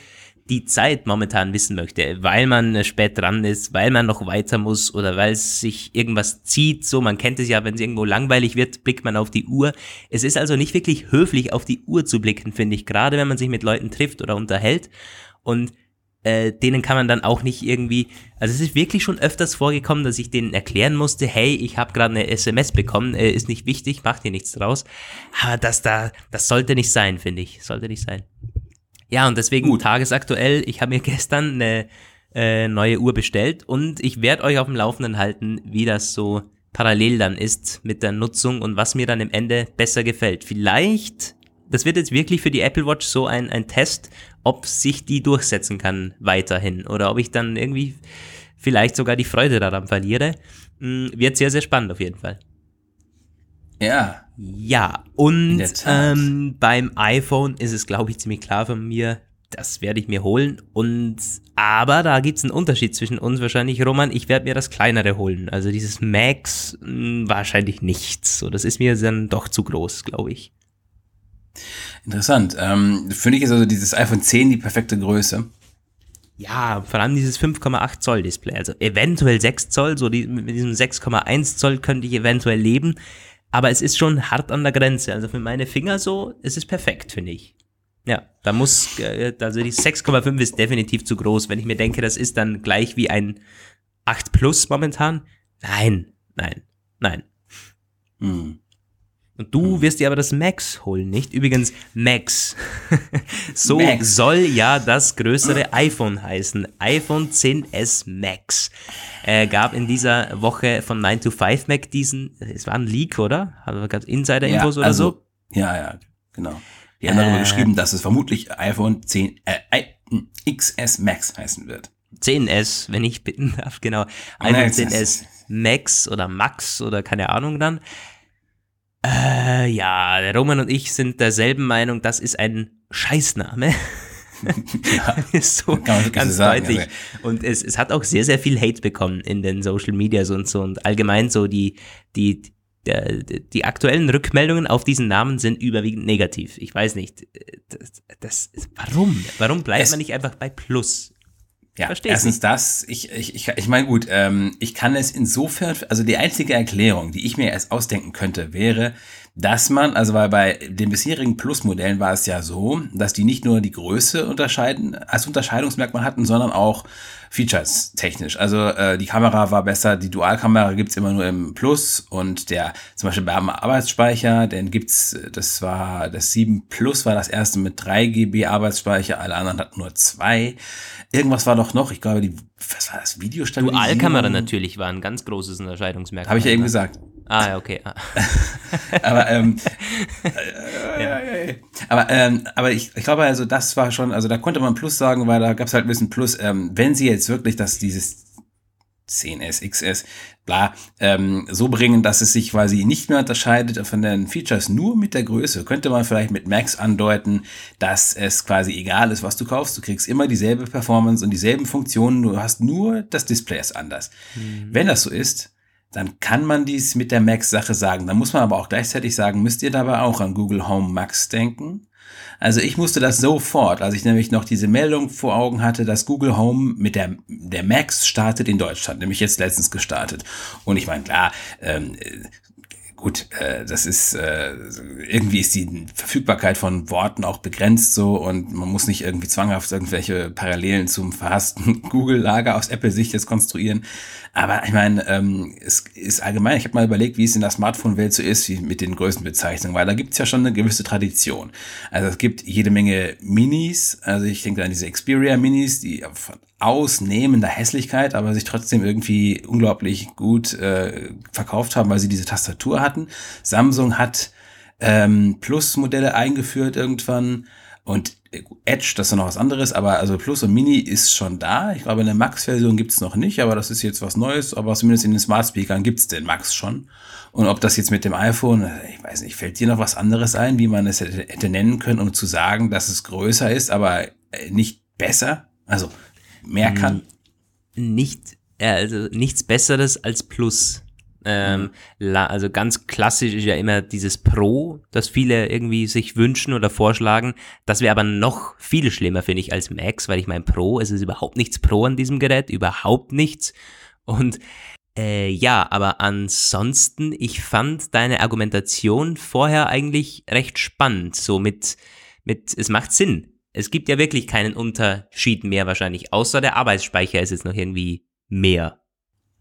[0.49, 4.59] die Zeit momentan wissen möchte, weil man äh, spät dran ist, weil man noch weiter
[4.59, 6.85] muss oder weil sich irgendwas zieht.
[6.85, 9.73] So, man kennt es ja, wenn es irgendwo langweilig wird, blickt man auf die Uhr.
[10.11, 13.29] Es ist also nicht wirklich höflich, auf die Uhr zu blicken, finde ich, gerade wenn
[13.29, 14.91] man sich mit Leuten trifft oder unterhält.
[15.43, 15.73] Und
[16.25, 20.05] äh, denen kann man dann auch nicht irgendwie, also es ist wirklich schon öfters vorgekommen,
[20.05, 23.67] dass ich denen erklären musste, hey, ich habe gerade eine SMS bekommen, äh, ist nicht
[23.67, 24.85] wichtig, macht dir nichts draus.
[25.43, 28.23] Aber das da, das sollte nicht sein, finde ich, sollte nicht sein.
[29.13, 29.83] Ja, und deswegen Gut.
[29.83, 31.87] tagesaktuell, ich habe mir gestern eine
[32.35, 36.41] äh, neue Uhr bestellt und ich werde euch auf dem Laufenden halten, wie das so
[36.73, 40.45] parallel dann ist mit der Nutzung und was mir dann im Ende besser gefällt.
[40.45, 41.35] Vielleicht,
[41.69, 44.09] das wird jetzt wirklich für die Apple Watch so ein, ein Test,
[44.45, 47.97] ob sich die durchsetzen kann weiterhin oder ob ich dann irgendwie
[48.57, 50.37] vielleicht sogar die Freude daran verliere.
[50.81, 52.39] Hm, wird sehr, sehr spannend auf jeden Fall.
[53.83, 54.25] Ja.
[54.39, 59.21] Ja, und ähm, beim iPhone ist es, glaube ich, ziemlich klar von mir,
[59.51, 60.63] das werde ich mir holen.
[60.73, 61.17] Und
[61.55, 64.11] aber da gibt es einen Unterschied zwischen uns wahrscheinlich, Roman.
[64.11, 65.49] Ich werde mir das kleinere holen.
[65.51, 68.39] Also dieses Max mh, hm, wahrscheinlich nichts.
[68.39, 70.53] So, das ist mir dann doch zu groß, glaube ich.
[72.05, 72.57] Interessant.
[72.59, 75.45] Ähm, Finde ich ist also dieses iPhone 10 die perfekte Größe.
[76.39, 78.57] Ja, vor allem dieses 5,8 Zoll Display.
[78.57, 82.97] Also eventuell 6 Zoll, so die, mit diesem 6,1 Zoll könnte ich eventuell leben.
[83.53, 85.13] Aber es ist schon hart an der Grenze.
[85.13, 87.55] Also für meine Finger so, es ist perfekt, finde ich.
[88.05, 91.49] Ja, da muss, äh, also die 6,5 ist definitiv zu groß.
[91.49, 93.39] Wenn ich mir denke, das ist dann gleich wie ein
[94.07, 95.23] 8 Plus momentan.
[95.61, 96.63] Nein, nein,
[96.99, 97.23] nein.
[98.19, 98.59] Hm.
[99.43, 101.35] Und du wirst dir aber das Max holen, nicht?
[101.35, 102.55] Übrigens, Max.
[103.55, 104.15] so Max.
[104.15, 106.69] soll ja das größere iPhone heißen.
[106.79, 108.71] iPhone 10s Max.
[109.25, 113.19] Äh, gab in dieser Woche von 9 to 5 Mac diesen, es war ein Leak,
[113.19, 113.55] oder?
[113.67, 115.27] Hat Insider-Infos ja, also, oder so?
[115.51, 115.99] Ja, ja,
[116.33, 116.61] genau.
[117.01, 119.83] Die haben äh, darüber geschrieben, dass es vermutlich iPhone 10 äh,
[120.49, 121.91] XS Max heißen wird.
[122.21, 124.07] 10S, wenn ich bitten darf, genau.
[124.39, 127.81] iPhone 10S Max oder Max oder keine Ahnung dann.
[129.05, 133.75] Äh, ja, der Roman und ich sind derselben Meinung, das ist ein Scheißname.
[134.97, 136.81] ja, ist so ganz sagen, deutlich.
[136.81, 137.29] Also.
[137.29, 140.49] Und es, es hat auch sehr, sehr viel Hate bekommen in den Social Medias und
[140.49, 140.63] so.
[140.63, 141.77] Und allgemein so die,
[142.17, 142.43] die,
[142.87, 146.59] die, die aktuellen Rückmeldungen auf diesen Namen sind überwiegend negativ.
[146.59, 147.27] Ich weiß nicht.
[147.69, 149.25] Das, das warum?
[149.39, 151.12] Warum bleibt es, man nicht einfach bei Plus?
[151.79, 152.45] Ja, Verstehst erstens nicht.
[152.45, 156.53] das, ich, ich, ich, ich meine gut, ähm, ich kann es insofern, also die einzige
[156.53, 158.93] Erklärung, die ich mir erst ausdenken könnte, wäre,
[159.35, 163.47] dass man, also weil bei den bisherigen Plus-Modellen war es ja so, dass die nicht
[163.47, 166.85] nur die Größe unterscheiden, als Unterscheidungsmerkmal hatten, sondern auch
[167.31, 168.39] Features technisch.
[168.39, 172.75] Also äh, die Kamera war besser, die Dualkamera gibt's immer nur im Plus und der
[172.95, 177.83] zum Beispiel beim Arbeitsspeicher, den gibt's, das war das 7 Plus war das erste mit
[177.83, 180.57] 3 GB Arbeitsspeicher, alle anderen hatten nur zwei.
[181.11, 182.37] Irgendwas war doch noch, ich glaube, die,
[182.71, 183.83] was war das, Videostabilisierung?
[183.83, 186.29] Dualkamera natürlich war ein ganz großes Unterscheidungsmerkmal.
[186.29, 186.67] Habe ich ja eben ne?
[186.67, 186.99] gesagt.
[187.27, 187.81] Ah, okay.
[187.85, 187.95] Ah.
[189.03, 189.57] aber ähm,
[191.01, 191.21] ja.
[191.89, 194.99] aber, ähm, aber ich, ich glaube also, das war schon, also da konnte man Plus
[194.99, 196.39] sagen, weil da gab es halt ein bisschen Plus.
[196.41, 198.33] Ähm, wenn sie jetzt wirklich das, dieses
[199.09, 200.05] 10S, XS,
[200.47, 204.97] bla, ähm, so bringen, dass es sich quasi nicht mehr unterscheidet von den Features nur
[204.97, 207.43] mit der Größe, könnte man vielleicht mit Max andeuten,
[207.79, 209.77] dass es quasi egal ist, was du kaufst.
[209.77, 214.11] Du kriegst immer dieselbe Performance und dieselben Funktionen, du hast nur das Display ist anders.
[214.35, 214.69] Mhm.
[214.71, 215.52] Wenn das so ist,
[215.93, 218.07] dann kann man dies mit der Max-Sache sagen.
[218.07, 221.29] Dann muss man aber auch gleichzeitig sagen, müsst ihr dabei auch an Google Home Max
[221.29, 221.87] denken?
[222.41, 226.07] Also ich musste das sofort, als ich nämlich noch diese Meldung vor Augen hatte, dass
[226.07, 230.25] Google Home mit der, der Max startet in Deutschland, nämlich jetzt letztens gestartet.
[230.65, 231.31] Und ich meine, klar,
[231.61, 231.97] ähm,
[233.03, 234.55] gut, äh, das ist äh,
[235.09, 239.73] irgendwie ist die Verfügbarkeit von Worten auch begrenzt so und man muss nicht irgendwie zwanghaft
[239.73, 243.85] irgendwelche Parallelen zum verhassten Google-Lager aus Apple-Sicht jetzt konstruieren.
[244.33, 247.51] Aber ich meine, ähm, es ist allgemein, ich habe mal überlegt, wie es in der
[247.51, 251.51] Smartphone-Welt so ist, wie mit den Größenbezeichnungen, weil da gibt's ja schon eine gewisse Tradition.
[251.91, 256.37] Also es gibt jede Menge Minis, also ich denke an diese Xperia Minis, die von
[256.63, 262.81] ausnehmender Hässlichkeit, aber sich trotzdem irgendwie unglaublich gut äh, verkauft haben, weil sie diese Tastatur
[262.81, 263.09] hatten.
[263.43, 264.31] Samsung hat
[264.81, 267.47] ähm, Plus-Modelle eingeführt irgendwann
[267.85, 268.17] und
[268.65, 271.73] Edge, das ist noch was anderes, aber also Plus und Mini ist schon da.
[271.73, 274.55] Ich glaube, eine Max-Version gibt's noch nicht, aber das ist jetzt was Neues.
[274.55, 276.89] Aber zumindest in den Smart Speakern gibt's den Max schon.
[277.33, 280.35] Und ob das jetzt mit dem iPhone, ich weiß nicht, fällt dir noch was anderes
[280.35, 283.71] ein, wie man es hätte, hätte nennen können, um zu sagen, dass es größer ist,
[283.71, 284.07] aber
[284.51, 285.49] nicht besser?
[285.67, 285.91] Also
[286.45, 287.03] mehr kann?
[287.75, 290.83] Nicht, also nichts Besseres als Plus.
[291.25, 291.71] Ähm,
[292.01, 292.17] mhm.
[292.17, 297.35] also ganz klassisch ist ja immer dieses Pro, das viele irgendwie sich wünschen oder vorschlagen.
[297.65, 300.91] Das wäre aber noch viel schlimmer, finde ich, als Max, weil ich mein Pro, es
[300.91, 303.53] ist überhaupt nichts Pro an diesem Gerät, überhaupt nichts.
[304.05, 304.41] Und
[304.99, 311.17] äh, ja, aber ansonsten, ich fand deine Argumentation vorher eigentlich recht spannend.
[311.17, 311.77] So mit,
[312.25, 313.32] mit, es macht Sinn.
[313.53, 318.07] Es gibt ja wirklich keinen Unterschied mehr wahrscheinlich, außer der Arbeitsspeicher ist jetzt noch irgendwie
[318.29, 318.83] mehr.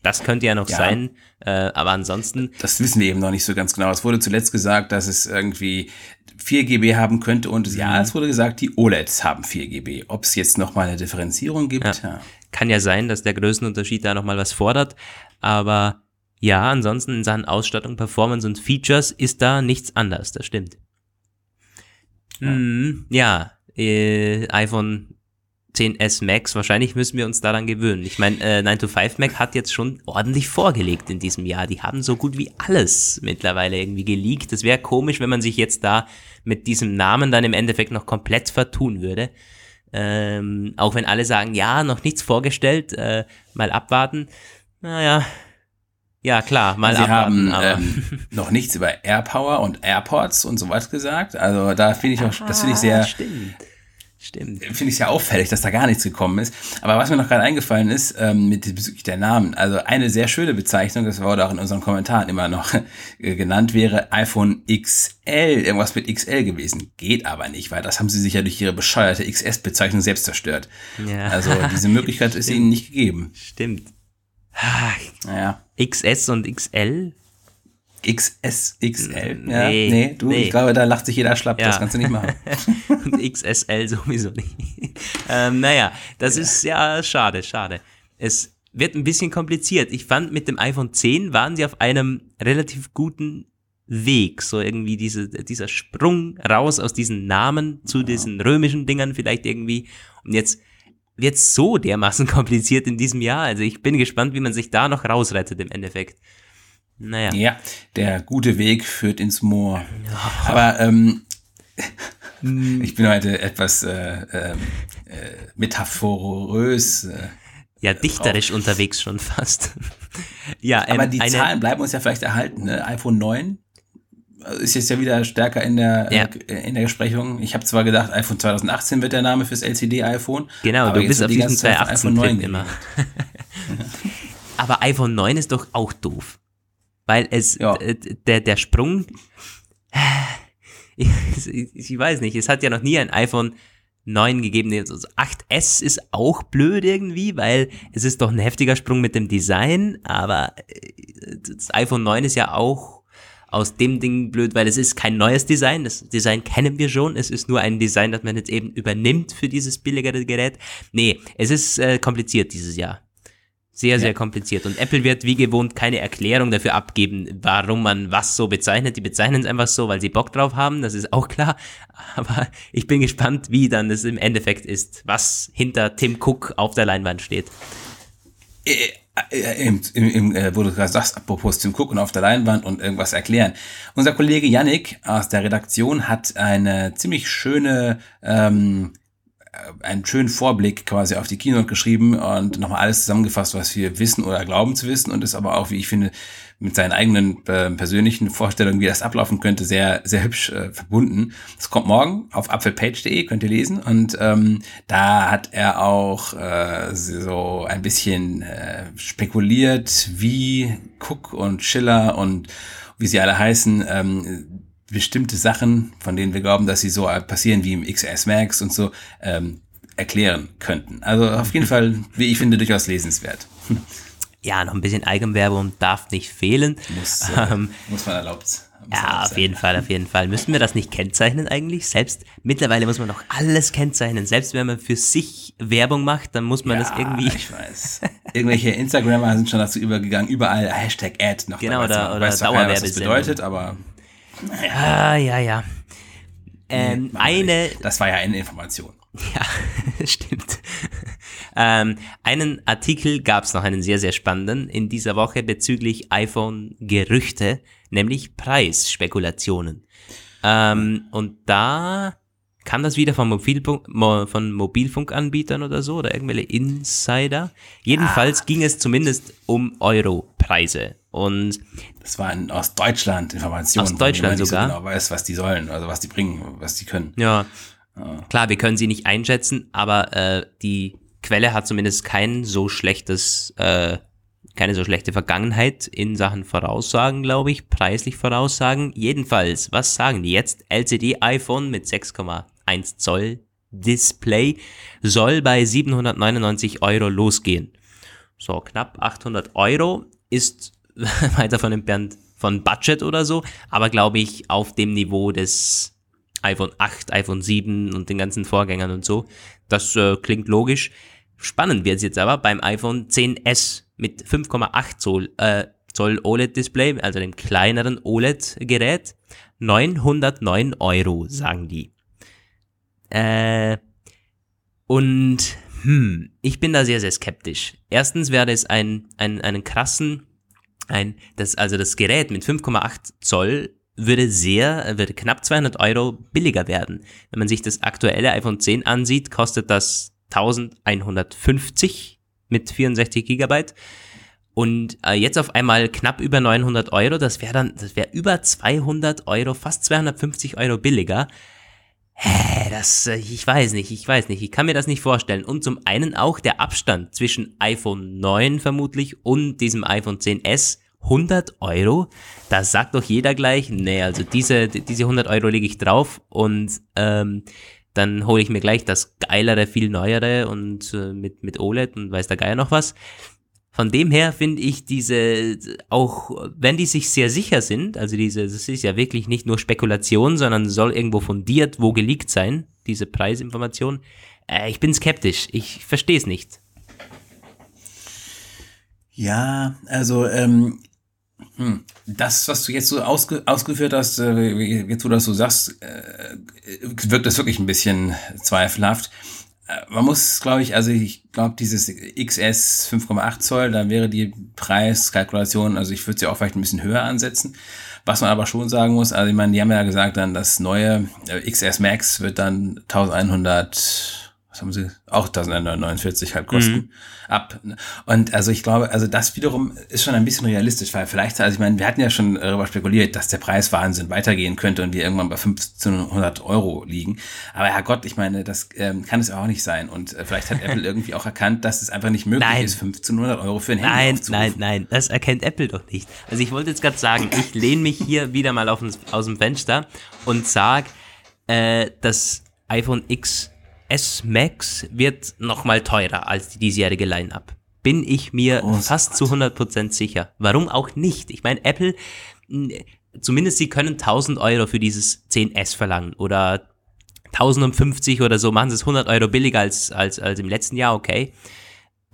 [0.03, 0.77] Das könnte ja noch ja.
[0.77, 2.51] sein, äh, aber ansonsten.
[2.59, 3.91] Das wissen wir eben noch nicht so ganz genau.
[3.91, 5.91] Es wurde zuletzt gesagt, dass es irgendwie
[6.37, 8.01] 4 GB haben könnte und ja, mhm.
[8.01, 10.05] es wurde gesagt, die OLEDs haben 4 GB.
[10.07, 11.93] Ob es jetzt nochmal eine Differenzierung gibt, ja.
[12.03, 12.21] ja.
[12.51, 14.95] Kann ja sein, dass der Größenunterschied da nochmal was fordert,
[15.39, 16.01] aber
[16.39, 20.77] ja, ansonsten in Sachen Ausstattung, Performance und Features ist da nichts anders, das stimmt.
[22.39, 25.15] Ja, mhm, ja äh, iPhone
[25.75, 28.03] 10S Max, wahrscheinlich müssen wir uns daran gewöhnen.
[28.03, 31.67] Ich meine, äh, 9 to 5 Mac hat jetzt schon ordentlich vorgelegt in diesem Jahr.
[31.67, 34.51] Die haben so gut wie alles mittlerweile irgendwie geleakt.
[34.51, 36.07] Das wäre komisch, wenn man sich jetzt da
[36.43, 39.29] mit diesem Namen dann im Endeffekt noch komplett vertun würde.
[39.93, 44.27] Ähm, auch wenn alle sagen, ja, noch nichts vorgestellt, äh, mal abwarten.
[44.81, 45.25] Naja,
[46.23, 50.69] ja, klar, mal Sie abwarten, haben ähm, noch nichts über AirPower und AirPods und so
[50.69, 51.35] was gesagt.
[51.35, 53.55] Also da finde ich auch, das finde ich sehr, stimmt.
[54.23, 54.63] Stimmt.
[54.63, 56.53] Finde ich sehr auffällig, dass da gar nichts gekommen ist.
[56.83, 60.27] Aber was mir noch gerade eingefallen ist, ähm, mit bezüglich der Namen, also eine sehr
[60.27, 62.71] schöne Bezeichnung, das wurde auch in unseren Kommentaren immer noch
[63.17, 66.91] äh, genannt, wäre iPhone XL, irgendwas mit XL gewesen.
[66.97, 70.69] Geht aber nicht, weil das haben sie sich ja durch ihre bescheuerte XS-Bezeichnung selbst zerstört.
[71.03, 71.29] Ja.
[71.29, 73.31] Also diese Möglichkeit ist ihnen nicht gegeben.
[73.33, 73.91] Stimmt.
[75.25, 75.63] Naja.
[75.85, 77.13] XS und XL?
[78.05, 79.43] XSXL.
[79.47, 80.43] Ja, nee, nee, du, nee.
[80.43, 81.67] ich glaube, da lacht sich jeder schlapp, ja.
[81.67, 82.33] das kannst du nicht machen.
[82.89, 84.55] Und XSL sowieso nicht.
[85.29, 86.41] ähm, naja, das ja.
[86.41, 87.79] ist ja schade, schade.
[88.17, 89.91] Es wird ein bisschen kompliziert.
[89.91, 93.45] Ich fand, mit dem iPhone 10 waren sie auf einem relativ guten
[93.85, 99.45] Weg, so irgendwie diese, dieser Sprung raus aus diesen Namen zu diesen römischen Dingern vielleicht
[99.45, 99.89] irgendwie.
[100.23, 100.59] Und jetzt
[101.15, 103.43] wird so dermaßen kompliziert in diesem Jahr.
[103.43, 106.19] Also ich bin gespannt, wie man sich da noch rausrettet im Endeffekt.
[106.97, 107.33] Naja.
[107.33, 107.57] Ja,
[107.95, 109.83] der gute Weg führt ins Moor.
[110.45, 111.25] Aber ähm,
[112.41, 112.81] hm.
[112.83, 114.55] ich bin heute etwas äh, äh,
[115.55, 117.05] metaphorös.
[117.05, 117.29] Äh,
[117.79, 118.57] ja, dichterisch auf.
[118.57, 119.71] unterwegs schon fast.
[120.59, 122.65] ja, ähm, Aber die Zahlen bleiben uns ja vielleicht erhalten.
[122.65, 122.85] Ne?
[122.85, 123.57] iPhone 9
[124.59, 126.23] ist jetzt ja wieder stärker in der, ja.
[126.47, 127.41] äh, in der Besprechung.
[127.41, 130.49] Ich habe zwar gedacht, iPhone 2018 wird der Name fürs LCD-iPhone.
[130.63, 132.65] Genau, du bist auf diesen 2018 immer.
[134.57, 136.39] aber iPhone 9 ist doch auch doof.
[137.05, 137.77] Weil es, ja.
[138.27, 139.05] der, der Sprung,
[140.95, 141.09] ich,
[141.73, 143.55] ich, weiß nicht, es hat ja noch nie ein iPhone
[144.05, 144.73] 9 gegeben.
[144.73, 149.27] Also 8S ist auch blöd irgendwie, weil es ist doch ein heftiger Sprung mit dem
[149.27, 153.00] Design, aber äh, das iPhone 9 ist ja auch
[153.51, 155.83] aus dem Ding blöd, weil es ist kein neues Design.
[155.83, 157.15] Das Design kennen wir schon.
[157.15, 160.57] Es ist nur ein Design, das man jetzt eben übernimmt für dieses billigere Gerät.
[160.91, 163.01] Nee, es ist äh, kompliziert dieses Jahr.
[163.73, 164.13] Sehr, sehr ja.
[164.13, 164.65] kompliziert.
[164.65, 168.97] Und Apple wird wie gewohnt keine Erklärung dafür abgeben, warum man was so bezeichnet.
[168.97, 171.55] Die bezeichnen es einfach so, weil sie Bock drauf haben, das ist auch klar.
[172.15, 176.75] Aber ich bin gespannt, wie dann es im Endeffekt ist, was hinter Tim Cook auf
[176.75, 177.45] der Leinwand steht.
[178.65, 178.93] Äh,
[179.29, 182.63] äh, im, im, im, äh, wo du gerade sagst, apropos Cook und auf der Leinwand
[182.63, 183.53] und irgendwas erklären.
[183.93, 189.00] Unser Kollege Yannick aus der Redaktion hat eine ziemlich schöne ähm, äh,
[189.81, 194.23] einen schönen Vorblick quasi auf die Keynote geschrieben und nochmal alles zusammengefasst, was wir wissen
[194.23, 196.11] oder glauben zu wissen und ist aber auch, wie ich finde,
[196.59, 201.33] mit seinen eigenen äh, persönlichen Vorstellungen, wie das ablaufen könnte, sehr, sehr hübsch äh, verbunden.
[201.57, 203.79] Das kommt morgen auf apfelpage.de, könnt ihr lesen.
[203.79, 211.63] Und ähm, da hat er auch äh, so ein bisschen äh, spekuliert, wie Cook und
[211.63, 212.47] Schiller und
[212.99, 217.63] wie sie alle heißen, ähm, bestimmte Sachen, von denen wir glauben, dass sie so passieren
[217.63, 219.61] wie im XS Max und so, ähm,
[219.95, 221.03] erklären könnten.
[221.03, 223.47] Also auf jeden Fall, wie ich finde, durchaus lesenswert.
[224.43, 226.75] Ja, noch ein bisschen Eigenwerbung darf nicht fehlen.
[226.97, 228.41] Muss, äh, ähm, muss man erlaubt.
[228.41, 230.27] Muss ja, auf jeden Fall, auf jeden Fall.
[230.27, 231.87] Müssen wir das nicht kennzeichnen eigentlich?
[231.87, 234.25] Selbst mittlerweile muss man doch alles kennzeichnen.
[234.25, 237.27] Selbst wenn man für sich Werbung macht, dann muss man ja, das irgendwie.
[237.27, 238.01] Ich weiß.
[238.33, 242.71] Irgendwelche Instagrammer sind schon dazu übergegangen, überall Hashtag Ad noch genau, oder, oder Dauerwerbesendung.
[242.73, 243.77] Was das bedeutet, aber
[244.73, 245.63] Ah, ja, ja.
[246.69, 247.69] Ähm, nee, eine.
[247.81, 248.93] Das war ja eine Information.
[249.35, 250.59] Ja, stimmt.
[251.53, 257.59] ähm, einen Artikel gab es noch, einen sehr, sehr spannenden in dieser Woche bezüglich iPhone-Gerüchte,
[257.89, 259.85] nämlich Preisspekulationen.
[260.43, 262.20] Ähm, und da
[262.63, 263.87] kann das wieder von, Mobilfunk,
[264.29, 267.51] von Mobilfunkanbietern oder so oder irgendwelche Insider.
[267.83, 268.45] Jedenfalls ah.
[268.45, 270.95] ging es zumindest um Europreise.
[271.11, 271.59] Und
[272.01, 273.87] das war in Ostdeutschland Informationen.
[273.87, 274.67] Aus Deutschland sogar.
[274.67, 277.13] So genau weiß, was die sollen, also was die bringen, was die können.
[277.17, 277.45] Ja.
[277.97, 278.17] ja.
[278.29, 283.53] Klar, wir können sie nicht einschätzen, aber äh, die Quelle hat zumindest kein so schlechtes,
[283.57, 283.97] äh,
[284.55, 288.93] keine so schlechte Vergangenheit in Sachen Voraussagen, glaube ich, preislich Voraussagen.
[288.95, 290.65] Jedenfalls, was sagen die jetzt?
[290.69, 291.87] LCD iPhone mit
[292.67, 293.39] 6,1 Zoll
[293.71, 294.57] Display
[295.01, 297.71] soll bei 799 Euro losgehen.
[298.37, 300.73] So, knapp 800 Euro ist
[301.37, 305.95] weit davon entfernt von Budget oder so, aber glaube ich auf dem Niveau des
[306.41, 309.25] iPhone 8, iPhone 7 und den ganzen Vorgängern und so.
[309.69, 310.91] Das äh, klingt logisch.
[311.37, 317.19] Spannend wird es jetzt aber beim iPhone 10s mit 5,8 Zoll, äh, Zoll OLED-Display, also
[317.19, 319.15] dem kleineren OLED-Gerät.
[319.59, 321.93] 909 Euro, sagen die.
[323.11, 323.77] Äh,
[324.87, 327.73] und Hm, ich bin da sehr, sehr skeptisch.
[327.89, 330.27] Erstens wäre es ein, ein, einen krassen,
[330.87, 336.67] ein, das, also das Gerät mit 5,8 Zoll würde sehr, würde knapp 200 Euro billiger
[336.67, 337.03] werden.
[337.31, 343.73] Wenn man sich das aktuelle iPhone 10 ansieht, kostet das 1150 mit 64 Gigabyte.
[344.53, 348.41] Und äh, jetzt auf einmal knapp über 900 Euro, das wäre dann, das wäre über
[348.41, 351.27] 200 Euro, fast 250 Euro billiger.
[352.23, 355.43] Hä, das, äh, ich weiß nicht, ich weiß nicht, ich kann mir das nicht vorstellen.
[355.43, 360.77] Und zum einen auch der Abstand zwischen iPhone 9 vermutlich und diesem iPhone 10s.
[361.03, 362.09] 100 Euro,
[362.49, 366.79] da sagt doch jeder gleich, nee, also diese, diese 100 Euro lege ich drauf und
[366.95, 367.41] ähm,
[367.95, 372.11] dann hole ich mir gleich das geilere, viel neuere und äh, mit, mit OLED und
[372.11, 372.93] weiß der Geier noch was.
[373.73, 375.57] Von dem her finde ich diese,
[375.89, 379.57] auch wenn die sich sehr sicher sind, also diese, das ist ja wirklich nicht nur
[379.57, 384.01] Spekulation, sondern soll irgendwo fundiert, wo geleakt sein, diese Preisinformation.
[384.47, 386.59] Äh, ich bin skeptisch, ich verstehe es nicht.
[389.13, 390.79] Ja, also ähm,
[391.55, 394.49] hm, das, was du jetzt so ausge ausgeführt hast, äh,
[394.89, 396.35] jetzt wo du das so sagst, äh,
[397.07, 399.11] wirkt das wirklich ein bisschen zweifelhaft.
[399.71, 404.33] Äh, man muss, glaube ich, also ich glaube, dieses XS 5,8 Zoll, da wäre die
[404.55, 407.55] Preiskalkulation, also ich würde sie auch vielleicht ein bisschen höher ansetzen.
[408.05, 410.59] Was man aber schon sagen muss, also ich meine, die haben ja gesagt, dann das
[410.59, 414.20] neue äh, XS Max wird dann 1100
[414.61, 416.89] haben sie, auch 1949 halt kosten, mhm.
[417.27, 417.59] ab.
[418.05, 421.53] Und also ich glaube, also das wiederum ist schon ein bisschen realistisch, weil vielleicht, also
[421.53, 425.03] ich meine, wir hatten ja schon darüber spekuliert, dass der Preiswahnsinn weitergehen könnte und wir
[425.03, 427.17] irgendwann bei 1500 Euro liegen.
[427.53, 429.89] Aber Herrgott, ich meine, das ähm, kann es auch nicht sein.
[429.89, 432.63] Und äh, vielleicht hat Apple irgendwie auch erkannt, dass es einfach nicht möglich nein.
[432.63, 436.07] ist, 1500 Euro für ein Handy Nein, nein, nein, das erkennt Apple doch nicht.
[436.29, 439.37] Also ich wollte jetzt gerade sagen, ich lehne mich hier wieder mal auf, aus dem
[439.37, 439.87] Fenster
[440.25, 440.87] und sage,
[441.47, 443.50] äh, das iPhone X
[443.91, 447.57] S Max wird nochmal teurer als die diesjährige Line-Up.
[447.83, 450.31] Bin ich mir oh, fast zu 100% sicher.
[450.37, 451.29] Warum auch nicht?
[451.29, 451.95] Ich meine, Apple,
[453.19, 456.69] zumindest sie können 1000 Euro für dieses 10S verlangen oder
[457.33, 460.95] 1050 oder so, machen sie es 100 Euro billiger als, als, als im letzten Jahr,
[460.95, 461.33] okay.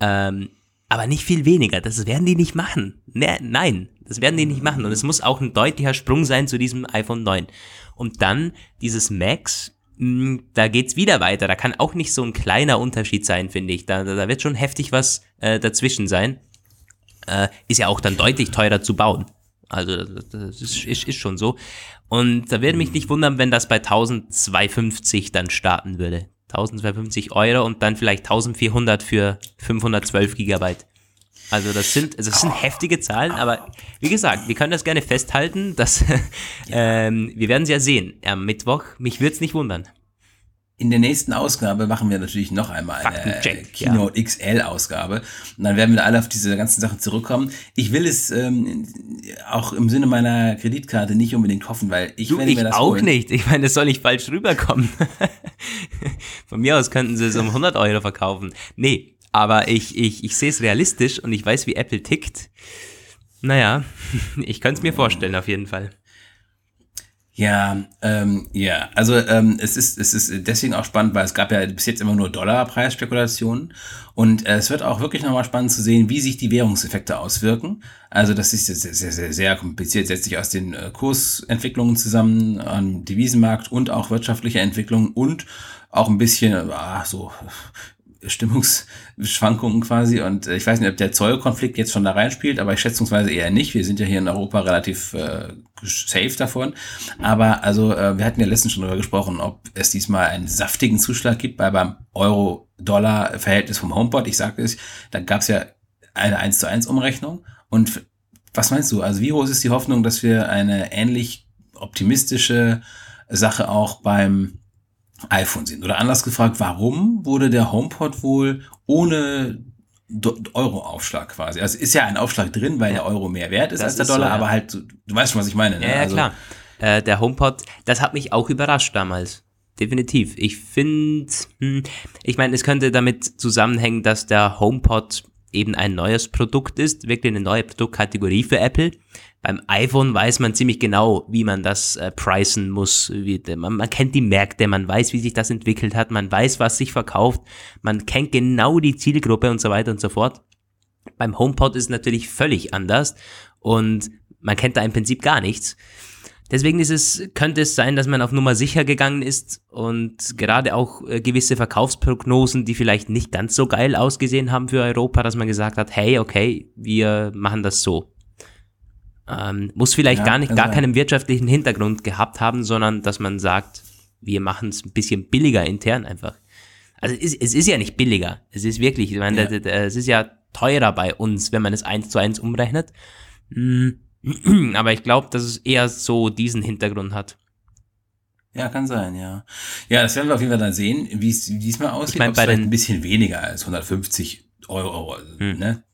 [0.00, 0.50] Ähm,
[0.88, 1.80] aber nicht viel weniger.
[1.80, 3.02] Das werden die nicht machen.
[3.06, 4.84] Ne, nein, das werden die nicht machen.
[4.84, 7.46] Und es muss auch ein deutlicher Sprung sein zu diesem iPhone 9.
[7.94, 11.48] Und dann dieses Max da geht's wieder weiter.
[11.48, 13.86] Da kann auch nicht so ein kleiner Unterschied sein, finde ich.
[13.86, 16.38] Da, da wird schon heftig was äh, dazwischen sein.
[17.26, 19.26] Äh, ist ja auch dann deutlich teurer zu bauen.
[19.68, 21.56] Also das ist, ist, ist schon so.
[22.08, 26.28] Und da würde mich nicht wundern, wenn das bei 1250 dann starten würde.
[26.48, 30.86] 1250 Euro und dann vielleicht 1400 für 512 Gigabyte.
[31.50, 35.02] Also das sind, also das sind heftige Zahlen, aber wie gesagt, wir können das gerne
[35.02, 36.04] festhalten, dass
[36.70, 38.84] ähm, wir werden es ja sehen am Mittwoch.
[38.98, 39.88] Mich würde es nicht wundern.
[40.80, 44.24] In der nächsten Ausgabe machen wir natürlich noch einmal eine Keynote ja.
[44.24, 45.22] XL-Ausgabe.
[45.56, 47.50] Und dann werden wir alle auf diese ganzen Sachen zurückkommen.
[47.74, 48.86] Ich will es ähm,
[49.50, 52.92] auch im Sinne meiner Kreditkarte nicht unbedingt hoffen, weil ich du, werde mir das auch
[52.92, 53.06] holen.
[53.06, 53.32] nicht.
[53.32, 54.88] Ich meine, das soll nicht falsch rüberkommen.
[56.46, 58.54] Von mir aus könnten sie es um 100 Euro verkaufen.
[58.76, 62.50] Nee, aber ich, ich, ich sehe es realistisch und ich weiß, wie Apple tickt.
[63.40, 63.84] Naja,
[64.42, 65.90] ich könnte es mir vorstellen, auf jeden Fall.
[67.38, 71.52] Ja, ähm, ja, also ähm, es ist es ist deswegen auch spannend, weil es gab
[71.52, 73.74] ja bis jetzt immer nur Dollarpreisspekulationen
[74.14, 77.84] und äh, es wird auch wirklich nochmal spannend zu sehen, wie sich die Währungseffekte auswirken.
[78.10, 82.60] Also das ist sehr sehr sehr, sehr kompliziert, setzt sich aus den äh, Kursentwicklungen zusammen
[82.60, 85.46] am Devisenmarkt und auch wirtschaftliche Entwicklungen und
[85.90, 87.30] auch ein bisschen ah, so
[88.26, 90.20] Stimmungsschwankungen quasi.
[90.20, 93.30] Und äh, ich weiß nicht, ob der Zollkonflikt jetzt schon da reinspielt, aber ich schätzungsweise
[93.30, 93.74] eher nicht.
[93.74, 95.48] Wir sind ja hier in Europa relativ äh,
[95.82, 96.74] safe davon.
[97.20, 100.98] Aber also, äh, wir hatten ja letztens schon darüber gesprochen, ob es diesmal einen saftigen
[100.98, 104.26] Zuschlag gibt bei beim Euro-Dollar-Verhältnis vom HomePod.
[104.26, 104.76] Ich sagte es,
[105.10, 105.66] da gab es ja
[106.14, 107.44] eine 1 zu 1 Umrechnung.
[107.68, 108.06] Und
[108.54, 109.02] was meinst du?
[109.02, 112.82] Also wie groß ist die Hoffnung, dass wir eine ähnlich optimistische
[113.28, 114.58] Sache auch beim
[115.30, 115.84] iPhone sind.
[115.84, 119.64] Oder anders gefragt, warum wurde der HomePod wohl ohne
[120.54, 121.60] Euro-Aufschlag quasi?
[121.60, 124.16] Also ist ja ein Aufschlag drin, weil der Euro mehr wert ist das als der
[124.16, 124.34] Dollar, so, ja.
[124.34, 125.78] aber halt, du weißt schon, was ich meine.
[125.78, 125.86] Ne?
[125.86, 126.32] Ja, ja also, klar.
[126.78, 129.44] Äh, der HomePod, das hat mich auch überrascht damals.
[129.80, 130.34] Definitiv.
[130.36, 131.82] Ich finde, hm,
[132.24, 137.32] ich meine, es könnte damit zusammenhängen, dass der HomePod eben ein neues Produkt ist, wirklich
[137.32, 138.90] eine neue Produktkategorie für Apple.
[139.40, 143.10] Beim iPhone weiß man ziemlich genau, wie man das äh, pricen muss.
[143.14, 146.58] Wie, man, man kennt die Märkte, man weiß, wie sich das entwickelt hat, man weiß,
[146.58, 147.42] was sich verkauft,
[147.82, 150.42] man kennt genau die Zielgruppe und so weiter und so fort.
[151.16, 153.14] Beim HomePod ist es natürlich völlig anders
[153.60, 154.10] und
[154.40, 155.76] man kennt da im Prinzip gar nichts.
[156.50, 160.74] deswegen ist es, könnte es sein, dass man auf Nummer sicher gegangen ist und gerade
[160.74, 165.36] auch äh, gewisse Verkaufsprognosen, die vielleicht nicht ganz so geil ausgesehen haben für Europa, dass
[165.36, 168.12] man gesagt hat, hey, okay, wir machen das so.
[169.30, 173.38] Ähm, muss vielleicht ja, gar nicht, gar keinen wirtschaftlichen Hintergrund gehabt haben, sondern dass man
[173.38, 173.82] sagt,
[174.20, 176.34] wir machen es ein bisschen billiger intern einfach.
[177.00, 178.40] Also es ist, es ist ja nicht billiger.
[178.50, 179.70] Es ist wirklich, ich meine, ja.
[179.70, 182.92] es ist ja teurer bei uns, wenn man es eins zu eins umrechnet.
[183.52, 184.00] Hm,
[184.74, 187.38] aber ich glaube, dass es eher so diesen Hintergrund hat.
[188.54, 189.44] Ja, kann sein, ja.
[189.88, 192.16] Ja, das werden wir auf jeden Fall dann sehen, wie es diesmal aussieht.
[192.16, 195.58] Ich mein, bei den, ein bisschen weniger als 150 Euro, hm.
[195.58, 195.84] ne?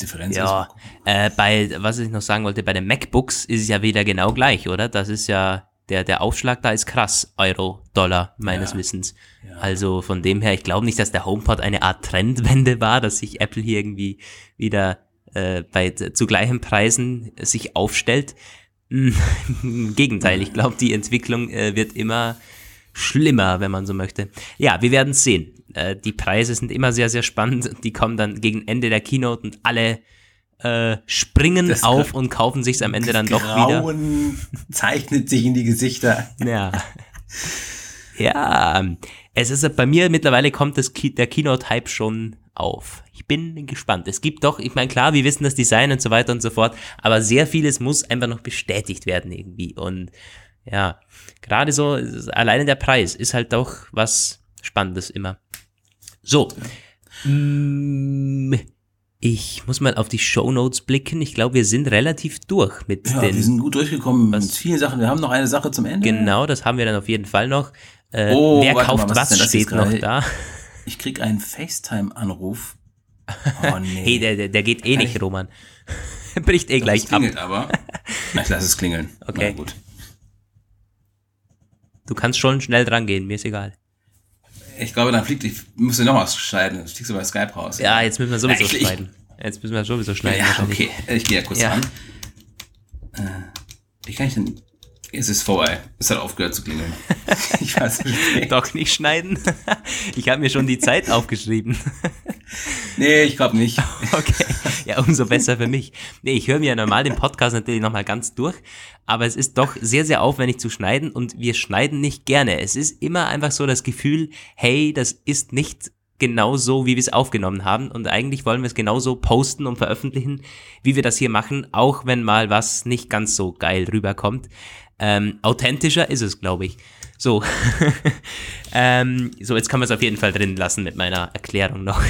[0.00, 0.68] Differenz ja,
[1.04, 4.32] äh, bei, was ich noch sagen wollte, bei den MacBooks ist es ja wieder genau
[4.32, 4.88] gleich, oder?
[4.88, 9.14] Das ist ja, der, der Aufschlag da ist krass, Euro, Dollar, meines ja, Wissens.
[9.46, 9.56] Ja.
[9.58, 13.18] Also von dem her, ich glaube nicht, dass der HomePod eine Art Trendwende war, dass
[13.18, 14.18] sich Apple hier irgendwie
[14.56, 14.98] wieder
[15.34, 18.34] äh, bei zu gleichen Preisen sich aufstellt.
[18.88, 22.36] Im Gegenteil, ich glaube, die Entwicklung äh, wird immer
[22.92, 24.30] schlimmer, wenn man so möchte.
[24.58, 25.54] Ja, wir werden sehen.
[25.74, 27.70] Äh, die Preise sind immer sehr, sehr spannend.
[27.84, 30.00] Die kommen dann gegen Ende der Keynote und alle
[30.58, 33.94] äh, springen das auf und kaufen sich am Ende dann doch wieder.
[34.70, 36.28] zeichnet sich in die Gesichter.
[36.44, 36.72] Ja.
[38.18, 38.84] Ja,
[39.34, 43.02] es ist bei mir mittlerweile kommt das der Keynote-Hype schon auf.
[43.12, 44.06] Ich bin gespannt.
[44.08, 46.50] Es gibt doch, ich meine, klar, wir wissen das Design und so weiter und so
[46.50, 49.74] fort, aber sehr vieles muss einfach noch bestätigt werden irgendwie.
[49.74, 50.10] Und
[50.64, 51.00] ja,
[51.40, 51.98] gerade so,
[52.32, 55.38] alleine der Preis ist halt doch was Spannendes immer.
[56.22, 56.48] So.
[57.24, 58.54] Mm,
[59.18, 61.20] ich muss mal auf die Show Notes blicken.
[61.20, 63.34] Ich glaube, wir sind relativ durch mit ja, den.
[63.34, 65.00] Wir sind gut durchgekommen was, mit vielen Sachen.
[65.00, 66.08] Wir haben noch eine Sache zum Ende.
[66.08, 67.72] Genau, das haben wir dann auf jeden Fall noch.
[68.12, 70.24] Äh, oh, wer kauft mal, was, was steht noch da?
[70.86, 72.76] Ich krieg einen FaceTime-Anruf.
[73.62, 73.86] Oh nee.
[73.86, 75.22] hey, der, der, der geht eh Kann nicht, ich?
[75.22, 75.46] Roman.
[76.44, 77.44] Bricht eh gleich das klingelt ab.
[77.44, 77.68] aber.
[78.42, 79.10] Ich lasse es klingeln.
[79.24, 79.50] Okay.
[79.52, 79.76] Na, gut.
[82.06, 83.72] Du kannst schon schnell dran gehen, mir ist egal.
[84.80, 87.78] Ich glaube, dann fliegt, ich muss noch was schneiden, dann fliegst du bei Skype raus.
[87.78, 89.10] Ja, jetzt müssen wir sowieso ja, ich, schneiden.
[89.42, 90.40] Jetzt müssen wir sowieso schneiden.
[90.40, 91.70] Ja, okay, ich gehe ja kurz ja.
[91.70, 91.86] ran.
[93.12, 93.28] Äh,
[94.06, 94.60] wie kann ich denn
[95.12, 95.80] es ist vorbei.
[95.98, 96.92] Es hat aufgehört zu klingeln.
[97.60, 98.50] Ich weiß nicht.
[98.50, 99.38] Doch nicht schneiden.
[100.16, 101.76] Ich habe mir schon die Zeit aufgeschrieben.
[102.96, 103.78] Nee, ich glaube nicht.
[104.18, 104.44] Okay.
[104.86, 105.92] Ja, umso besser für mich.
[106.22, 108.56] Nee, ich höre mir ja normal den Podcast natürlich nochmal ganz durch,
[109.06, 112.60] aber es ist doch sehr, sehr aufwendig zu schneiden und wir schneiden nicht gerne.
[112.60, 117.00] Es ist immer einfach so das Gefühl, hey, das ist nicht genau so, wie wir
[117.00, 117.90] es aufgenommen haben.
[117.90, 120.42] Und eigentlich wollen wir es genauso posten und veröffentlichen,
[120.82, 124.48] wie wir das hier machen, auch wenn mal was nicht ganz so geil rüberkommt.
[125.00, 126.76] Ähm, authentischer ist es, glaube ich.
[127.18, 127.42] So.
[128.74, 132.00] ähm, so, jetzt kann man es auf jeden Fall drin lassen mit meiner Erklärung noch.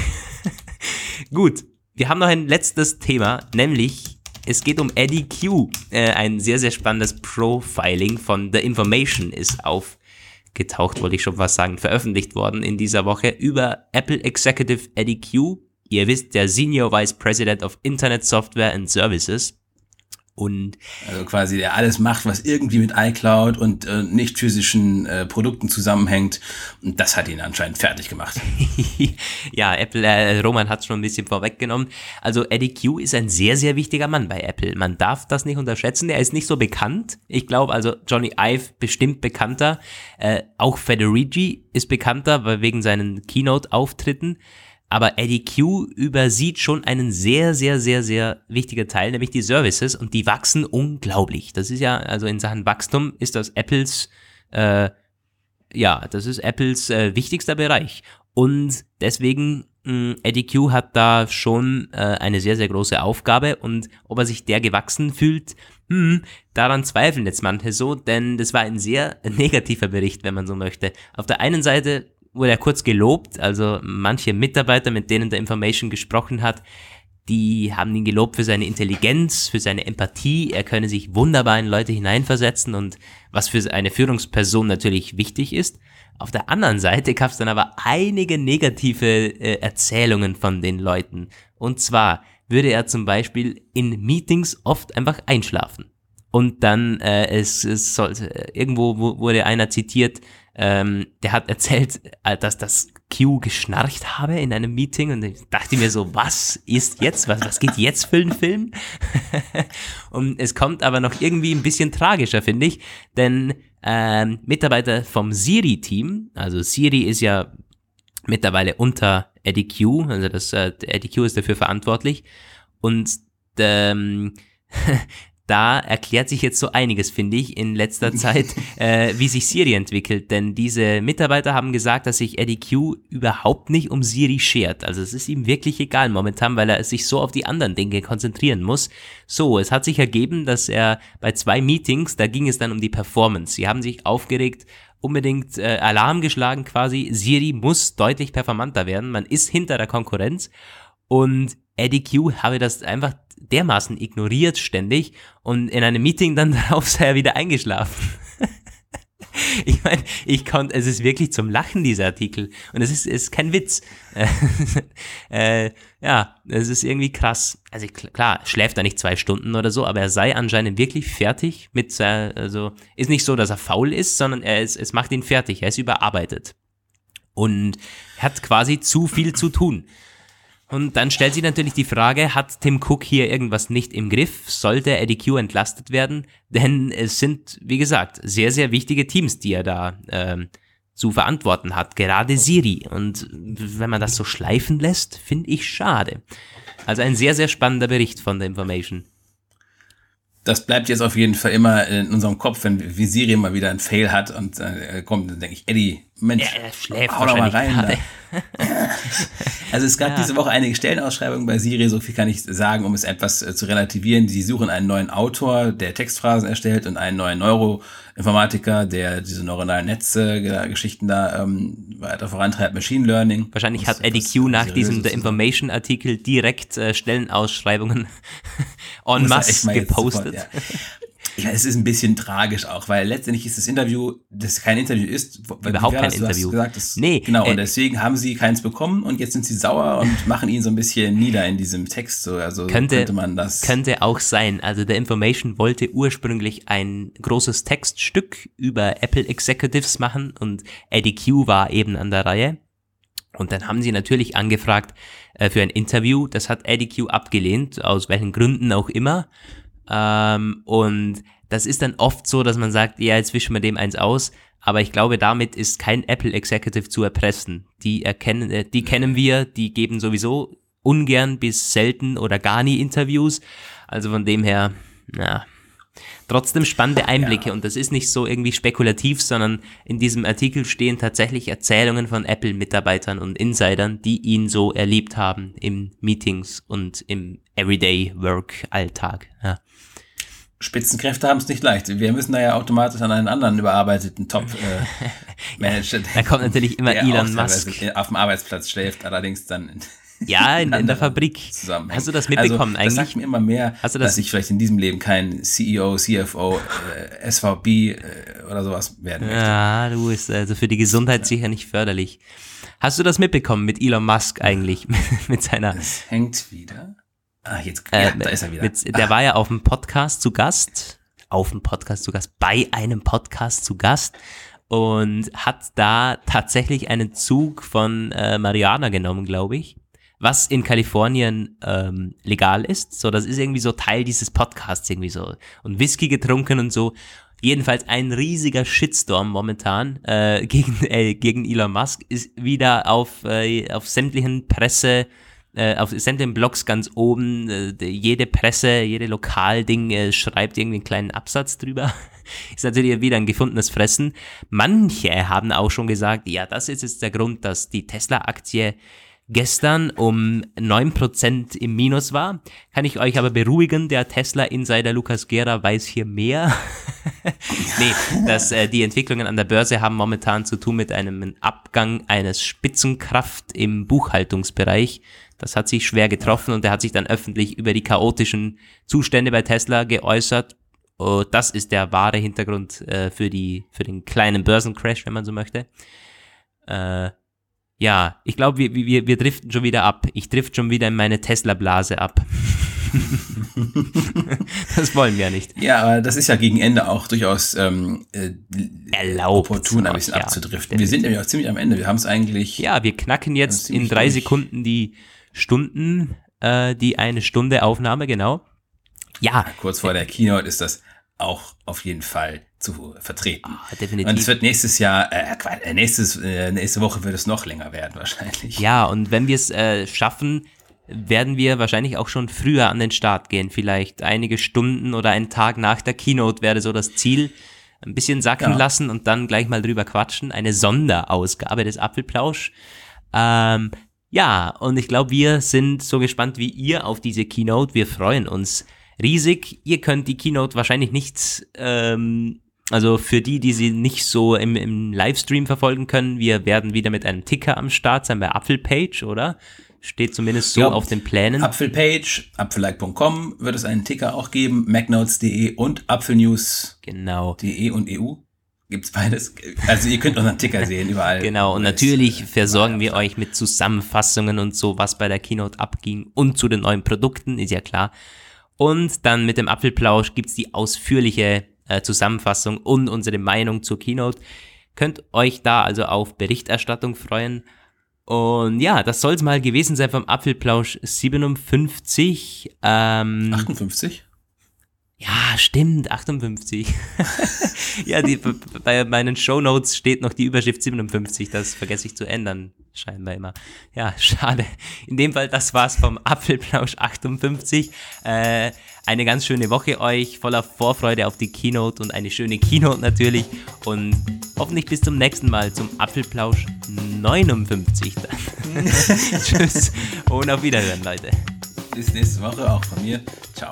[1.33, 1.63] Gut.
[1.93, 5.69] Wir haben noch ein letztes Thema, nämlich es geht um Eddie Q.
[5.89, 11.55] Äh, ein sehr, sehr spannendes Profiling von The Information ist aufgetaucht, wollte ich schon was
[11.55, 15.57] sagen, veröffentlicht worden in dieser Woche über Apple Executive Eddie Q.
[15.89, 19.60] Ihr wisst, der Senior Vice President of Internet Software and Services.
[20.33, 20.77] Und
[21.09, 25.67] also quasi der alles macht, was irgendwie mit iCloud und äh, nicht physischen äh, Produkten
[25.67, 26.39] zusammenhängt.
[26.81, 28.39] Und das hat ihn anscheinend fertig gemacht.
[29.51, 31.89] ja, Apple, äh, Roman hat es schon ein bisschen vorweggenommen.
[32.21, 34.73] Also Eddie Q ist ein sehr, sehr wichtiger Mann bei Apple.
[34.75, 36.09] Man darf das nicht unterschätzen.
[36.09, 37.19] Er ist nicht so bekannt.
[37.27, 39.79] Ich glaube, also Johnny Ive bestimmt bekannter.
[40.17, 44.37] Äh, auch Federici ist bekannter, weil wegen seinen Keynote-Auftritten.
[44.91, 49.95] Aber Eddie Q übersieht schon einen sehr, sehr, sehr, sehr wichtigen Teil, nämlich die Services
[49.95, 51.53] und die wachsen unglaublich.
[51.53, 54.09] Das ist ja, also in Sachen Wachstum ist das Apples,
[54.51, 54.89] äh,
[55.73, 58.03] ja, das ist Apples äh, wichtigster Bereich.
[58.33, 60.15] Und deswegen, mh,
[60.51, 64.59] Q hat da schon äh, eine sehr, sehr große Aufgabe und ob er sich der
[64.59, 65.55] gewachsen fühlt,
[65.89, 66.23] hm,
[66.53, 70.55] daran zweifeln jetzt manche so, denn das war ein sehr negativer Bericht, wenn man so
[70.57, 70.91] möchte.
[71.13, 73.39] Auf der einen Seite wurde er kurz gelobt.
[73.39, 76.63] Also manche Mitarbeiter, mit denen der Information gesprochen hat,
[77.29, 80.51] die haben ihn gelobt für seine Intelligenz, für seine Empathie.
[80.51, 82.97] Er könne sich wunderbar in Leute hineinversetzen und
[83.31, 85.79] was für eine Führungsperson natürlich wichtig ist.
[86.17, 91.29] Auf der anderen Seite gab es dann aber einige negative äh, Erzählungen von den Leuten.
[91.57, 95.91] Und zwar würde er zum Beispiel in Meetings oft einfach einschlafen.
[96.31, 98.13] Und dann, äh, es, es soll,
[98.53, 100.21] irgendwo wurde einer zitiert,
[100.53, 105.39] ähm, der hat erzählt, äh, dass das Q geschnarcht habe in einem Meeting und ich
[105.49, 108.71] dachte mir so, was ist jetzt, was, was geht jetzt für einen Film?
[110.11, 112.79] und es kommt aber noch irgendwie ein bisschen tragischer, finde ich,
[113.15, 117.53] denn ähm, Mitarbeiter vom Siri-Team, also Siri ist ja
[118.27, 122.23] mittlerweile unter Eddie Q, also das äh, Eddie Q ist dafür verantwortlich
[122.81, 123.09] und
[123.57, 124.33] ähm,
[125.51, 129.73] da erklärt sich jetzt so einiges, finde ich, in letzter Zeit, äh, wie sich Siri
[129.73, 130.31] entwickelt.
[130.31, 134.85] Denn diese Mitarbeiter haben gesagt, dass sich Eddie Q überhaupt nicht um Siri schert.
[134.85, 138.01] Also es ist ihm wirklich egal momentan, weil er sich so auf die anderen Dinge
[138.01, 138.89] konzentrieren muss.
[139.27, 142.79] So, es hat sich ergeben, dass er bei zwei Meetings, da ging es dann um
[142.79, 143.53] die Performance.
[143.53, 144.65] Sie haben sich aufgeregt,
[145.01, 147.09] unbedingt äh, Alarm geschlagen quasi.
[147.11, 149.11] Siri muss deutlich performanter werden.
[149.11, 150.49] Man ist hinter der Konkurrenz.
[151.09, 153.13] Und Eddie Q habe das einfach
[153.51, 155.13] dermaßen ignoriert ständig
[155.43, 158.09] und in einem Meeting dann darauf sei er wieder eingeschlafen.
[159.65, 162.49] ich meine, ich konnte, es ist wirklich zum Lachen, dieser Artikel.
[162.73, 163.81] Und es ist, es ist kein Witz.
[165.29, 165.71] äh,
[166.01, 167.61] ja, es ist irgendwie krass.
[167.71, 171.69] Also klar, schläft er nicht zwei Stunden oder so, aber er sei anscheinend wirklich fertig
[171.73, 175.23] mit, also ist nicht so, dass er faul ist, sondern er ist, es macht ihn
[175.23, 175.61] fertig.
[175.61, 176.55] Er ist überarbeitet.
[177.33, 177.77] Und
[178.17, 179.85] hat quasi zu viel zu tun.
[180.71, 184.49] Und dann stellt sich natürlich die Frage, hat Tim Cook hier irgendwas nicht im Griff?
[184.49, 186.25] Sollte Eddie Q entlastet werden?
[186.49, 190.47] Denn es sind, wie gesagt, sehr, sehr wichtige Teams, die er da ähm,
[190.93, 191.97] zu verantworten hat.
[191.97, 192.87] Gerade Siri.
[192.89, 196.21] Und wenn man das so schleifen lässt, finde ich schade.
[196.85, 199.03] Also ein sehr, sehr spannender Bericht von der Information
[200.43, 203.79] das bleibt jetzt auf jeden Fall immer in unserem Kopf, wenn Visiri mal wieder ein
[203.79, 207.37] Fail hat und äh, kommt, dann denke ich, Eddie, Mensch, ja, er schläft hau doch
[207.37, 207.97] mal rein.
[209.71, 210.15] also es gab ja.
[210.15, 213.55] diese Woche einige Stellenausschreibungen bei Siri, so viel kann ich sagen, um es etwas äh,
[213.55, 214.27] zu relativieren.
[214.27, 219.85] Sie suchen einen neuen Autor, der Textphrasen erstellt und einen neuen Neuroinformatiker, der diese neuronalen
[219.85, 223.47] Netze, Geschichten da ähm, weiter vorantreibt, Machine Learning.
[223.51, 228.07] Wahrscheinlich hat Eddie Q nach diesem The Information-Artikel direkt äh, Stellenausschreibungen
[229.05, 230.35] en masse gepostet.
[230.35, 230.59] Sofort, ja.
[231.37, 235.07] Ja, es ist ein bisschen tragisch auch, weil letztendlich ist das Interview, das kein Interview
[235.07, 236.51] ist, überhaupt kein Interview.
[236.51, 239.55] Gesagt, das, nee, genau, äh, und deswegen haben sie keins bekommen und jetzt sind sie
[239.55, 242.23] sauer und machen ihn so ein bisschen nieder in diesem Text.
[242.23, 243.61] So, also könnte, könnte man das.
[243.61, 244.61] Könnte auch sein.
[244.61, 251.47] Also der Information wollte ursprünglich ein großes Textstück über Apple Executives machen und Eddie Q
[251.47, 252.57] war eben an der Reihe.
[253.37, 254.93] Und dann haben sie natürlich angefragt
[255.35, 256.27] äh, für ein Interview.
[256.27, 259.27] Das hat Eddie Q abgelehnt, aus welchen Gründen auch immer.
[259.91, 263.77] Ähm, und das ist dann oft so, dass man sagt, ja, jetzt wischen wir dem
[263.77, 264.31] eins aus.
[264.61, 267.67] Aber ich glaube, damit ist kein Apple Executive zu erpressen.
[267.83, 272.79] Die erkennen, äh, die kennen wir, die geben sowieso ungern bis selten oder gar nie
[272.79, 273.41] Interviews.
[273.87, 274.71] Also von dem her,
[275.15, 275.45] ja,
[276.27, 277.53] Trotzdem spannende Einblicke ja.
[277.53, 282.23] und das ist nicht so irgendwie spekulativ, sondern in diesem Artikel stehen tatsächlich Erzählungen von
[282.23, 289.27] Apple-Mitarbeitern und Insidern, die ihn so erlebt haben im Meetings und im Everyday-Work-Alltag.
[289.43, 289.59] Ja.
[290.61, 291.87] Spitzenkräfte haben es nicht leicht.
[291.87, 295.97] Wir müssen da ja automatisch an einen anderen überarbeiteten Top-Manager.
[296.01, 297.69] Äh, da kommt natürlich immer Elon Musk.
[297.95, 299.81] Auf dem Arbeitsplatz schläft, allerdings dann
[300.25, 301.39] ja, in, in der Fabrik.
[301.89, 302.95] Hast du das mitbekommen also, eigentlich?
[302.95, 305.97] Das sagt mir immer mehr, du das dass ich vielleicht in diesem Leben kein CEO,
[305.97, 306.59] CFO,
[306.95, 307.97] äh, SVP äh,
[308.49, 309.41] oder sowas werden möchte.
[309.41, 312.19] Ja, du bist also für die Gesundheit sicher nicht förderlich.
[312.79, 314.87] Hast du das mitbekommen mit Elon Musk eigentlich?
[315.27, 315.75] mit seiner.
[315.75, 316.95] Es hängt wieder.
[317.43, 318.63] Ah, jetzt, ja, äh, da ist er wieder.
[318.63, 319.09] Mit, der ah.
[319.09, 320.99] war ja auf dem Podcast zu Gast.
[321.29, 322.37] Auf dem Podcast zu Gast.
[322.39, 324.15] Bei einem Podcast zu Gast
[324.67, 329.77] und hat da tatsächlich einen Zug von äh, Mariana genommen, glaube ich
[330.21, 332.99] was in Kalifornien ähm, legal ist.
[332.99, 335.33] So, das ist irgendwie so Teil dieses Podcasts irgendwie so.
[335.63, 336.93] Und Whisky getrunken und so.
[337.41, 343.71] Jedenfalls ein riesiger Shitstorm momentan äh, gegen, äh, gegen Elon Musk ist wieder auf, äh,
[343.71, 345.07] auf sämtlichen Presse,
[345.53, 347.49] äh, auf sämtlichen Blogs ganz oben.
[347.49, 351.93] Äh, jede Presse, jede Lokalding äh, schreibt einen kleinen Absatz drüber.
[352.55, 354.13] ist natürlich wieder ein gefundenes Fressen.
[354.49, 358.75] Manche haben auch schon gesagt, ja, das ist jetzt der Grund, dass die Tesla-Aktie
[359.31, 362.41] gestern um 9% im Minus war.
[362.73, 366.53] Kann ich euch aber beruhigen, der Tesla-Insider Lukas Gera weiß hier mehr.
[367.79, 372.03] nee, dass äh, die Entwicklungen an der Börse haben momentan zu tun mit einem Abgang
[372.07, 375.01] eines Spitzenkraft im Buchhaltungsbereich.
[375.41, 379.31] Das hat sich schwer getroffen und er hat sich dann öffentlich über die chaotischen Zustände
[379.31, 380.55] bei Tesla geäußert.
[380.99, 385.25] Oh, das ist der wahre Hintergrund äh, für, die, für den kleinen Börsencrash, wenn man
[385.25, 385.65] so möchte.
[386.67, 387.09] Äh,
[387.79, 390.05] ja, ich glaube, wir, wir, wir driften schon wieder ab.
[390.13, 392.23] Ich drift schon wieder in meine Tesla-Blase ab.
[394.75, 395.59] das wollen wir ja nicht.
[395.59, 398.33] Ja, aber das ist ja gegen Ende auch durchaus ähm, äh,
[398.91, 400.77] erlaubt, opportun, ein bisschen ja, abzudriften.
[400.77, 401.79] Wir sind nämlich auch ziemlich am Ende.
[401.79, 402.59] Wir haben es eigentlich.
[402.59, 404.93] Ja, wir knacken jetzt in drei Sekunden die
[405.31, 408.45] Stunden, äh, die eine Stunde Aufnahme, genau.
[409.19, 409.45] Ja.
[409.57, 410.81] Kurz vor der Keynote ist das
[411.17, 413.51] auch auf jeden Fall zu vertreten.
[413.51, 414.09] Ah, definitiv.
[414.09, 417.71] Und es wird nächstes Jahr, äh, äh nächstes, äh, nächste Woche wird es noch länger
[417.71, 418.59] werden wahrscheinlich.
[418.59, 420.47] Ja, und wenn wir es äh, schaffen,
[420.87, 423.49] werden wir wahrscheinlich auch schon früher an den Start gehen.
[423.49, 427.31] Vielleicht einige Stunden oder einen Tag nach der Keynote wäre so das Ziel.
[427.83, 428.57] Ein bisschen sacken ja.
[428.57, 430.31] lassen und dann gleich mal drüber quatschen.
[430.31, 432.51] Eine Sonderausgabe des Apfelplausch.
[433.13, 433.71] Ähm,
[434.11, 437.73] ja, und ich glaube, wir sind so gespannt wie ihr auf diese Keynote.
[437.73, 438.65] Wir freuen uns
[439.01, 439.61] riesig.
[439.63, 444.57] Ihr könnt die Keynote wahrscheinlich nicht, ähm, also für die, die sie nicht so im,
[444.57, 449.03] im Livestream verfolgen können, wir werden wieder mit einem Ticker am Start sein bei Apfelpage,
[449.03, 449.37] oder?
[449.79, 451.41] Steht zumindest so glaub, auf den Plänen.
[451.41, 457.37] Apfelpage, apfellike.com wird es einen Ticker auch geben, macnotes.de und apfelnews.de genau.
[457.73, 458.15] und EU.
[458.71, 459.35] Gibt's beides?
[459.67, 461.21] Also ihr könnt unseren Ticker sehen überall.
[461.21, 466.09] Genau, und natürlich versorgen wir euch mit Zusammenfassungen und so, was bei der Keynote abging
[466.13, 467.91] und zu den neuen Produkten, ist ja klar.
[468.55, 474.21] Und dann mit dem Apfelplausch gibt's die ausführliche äh, Zusammenfassung und unsere Meinung zur Keynote.
[474.75, 477.43] Könnt euch da also auf Berichterstattung freuen.
[478.05, 482.55] Und ja, das soll es mal gewesen sein vom Apfelplausch 57.
[482.61, 484.05] Ähm, 58?
[485.01, 486.67] Ja, stimmt, 58.
[487.85, 488.19] ja, die,
[488.63, 493.15] bei meinen Show Notes steht noch die Überschrift 57, das vergesse ich zu ändern, scheinbar
[493.15, 493.33] immer.
[493.73, 494.45] Ja, schade.
[494.85, 497.71] In dem Fall, das war's vom Apfelplausch 58.
[498.03, 498.51] Äh,
[498.85, 503.25] eine ganz schöne Woche euch, voller Vorfreude auf die Keynote und eine schöne Keynote natürlich.
[503.65, 503.95] Und
[504.37, 508.65] hoffentlich bis zum nächsten Mal zum Apfelplausch 59 dann.
[508.65, 509.71] Tschüss
[510.09, 511.09] und auf Wiederhören, Leute.
[511.73, 513.01] Bis nächste Woche auch von mir.
[513.33, 513.51] Ciao.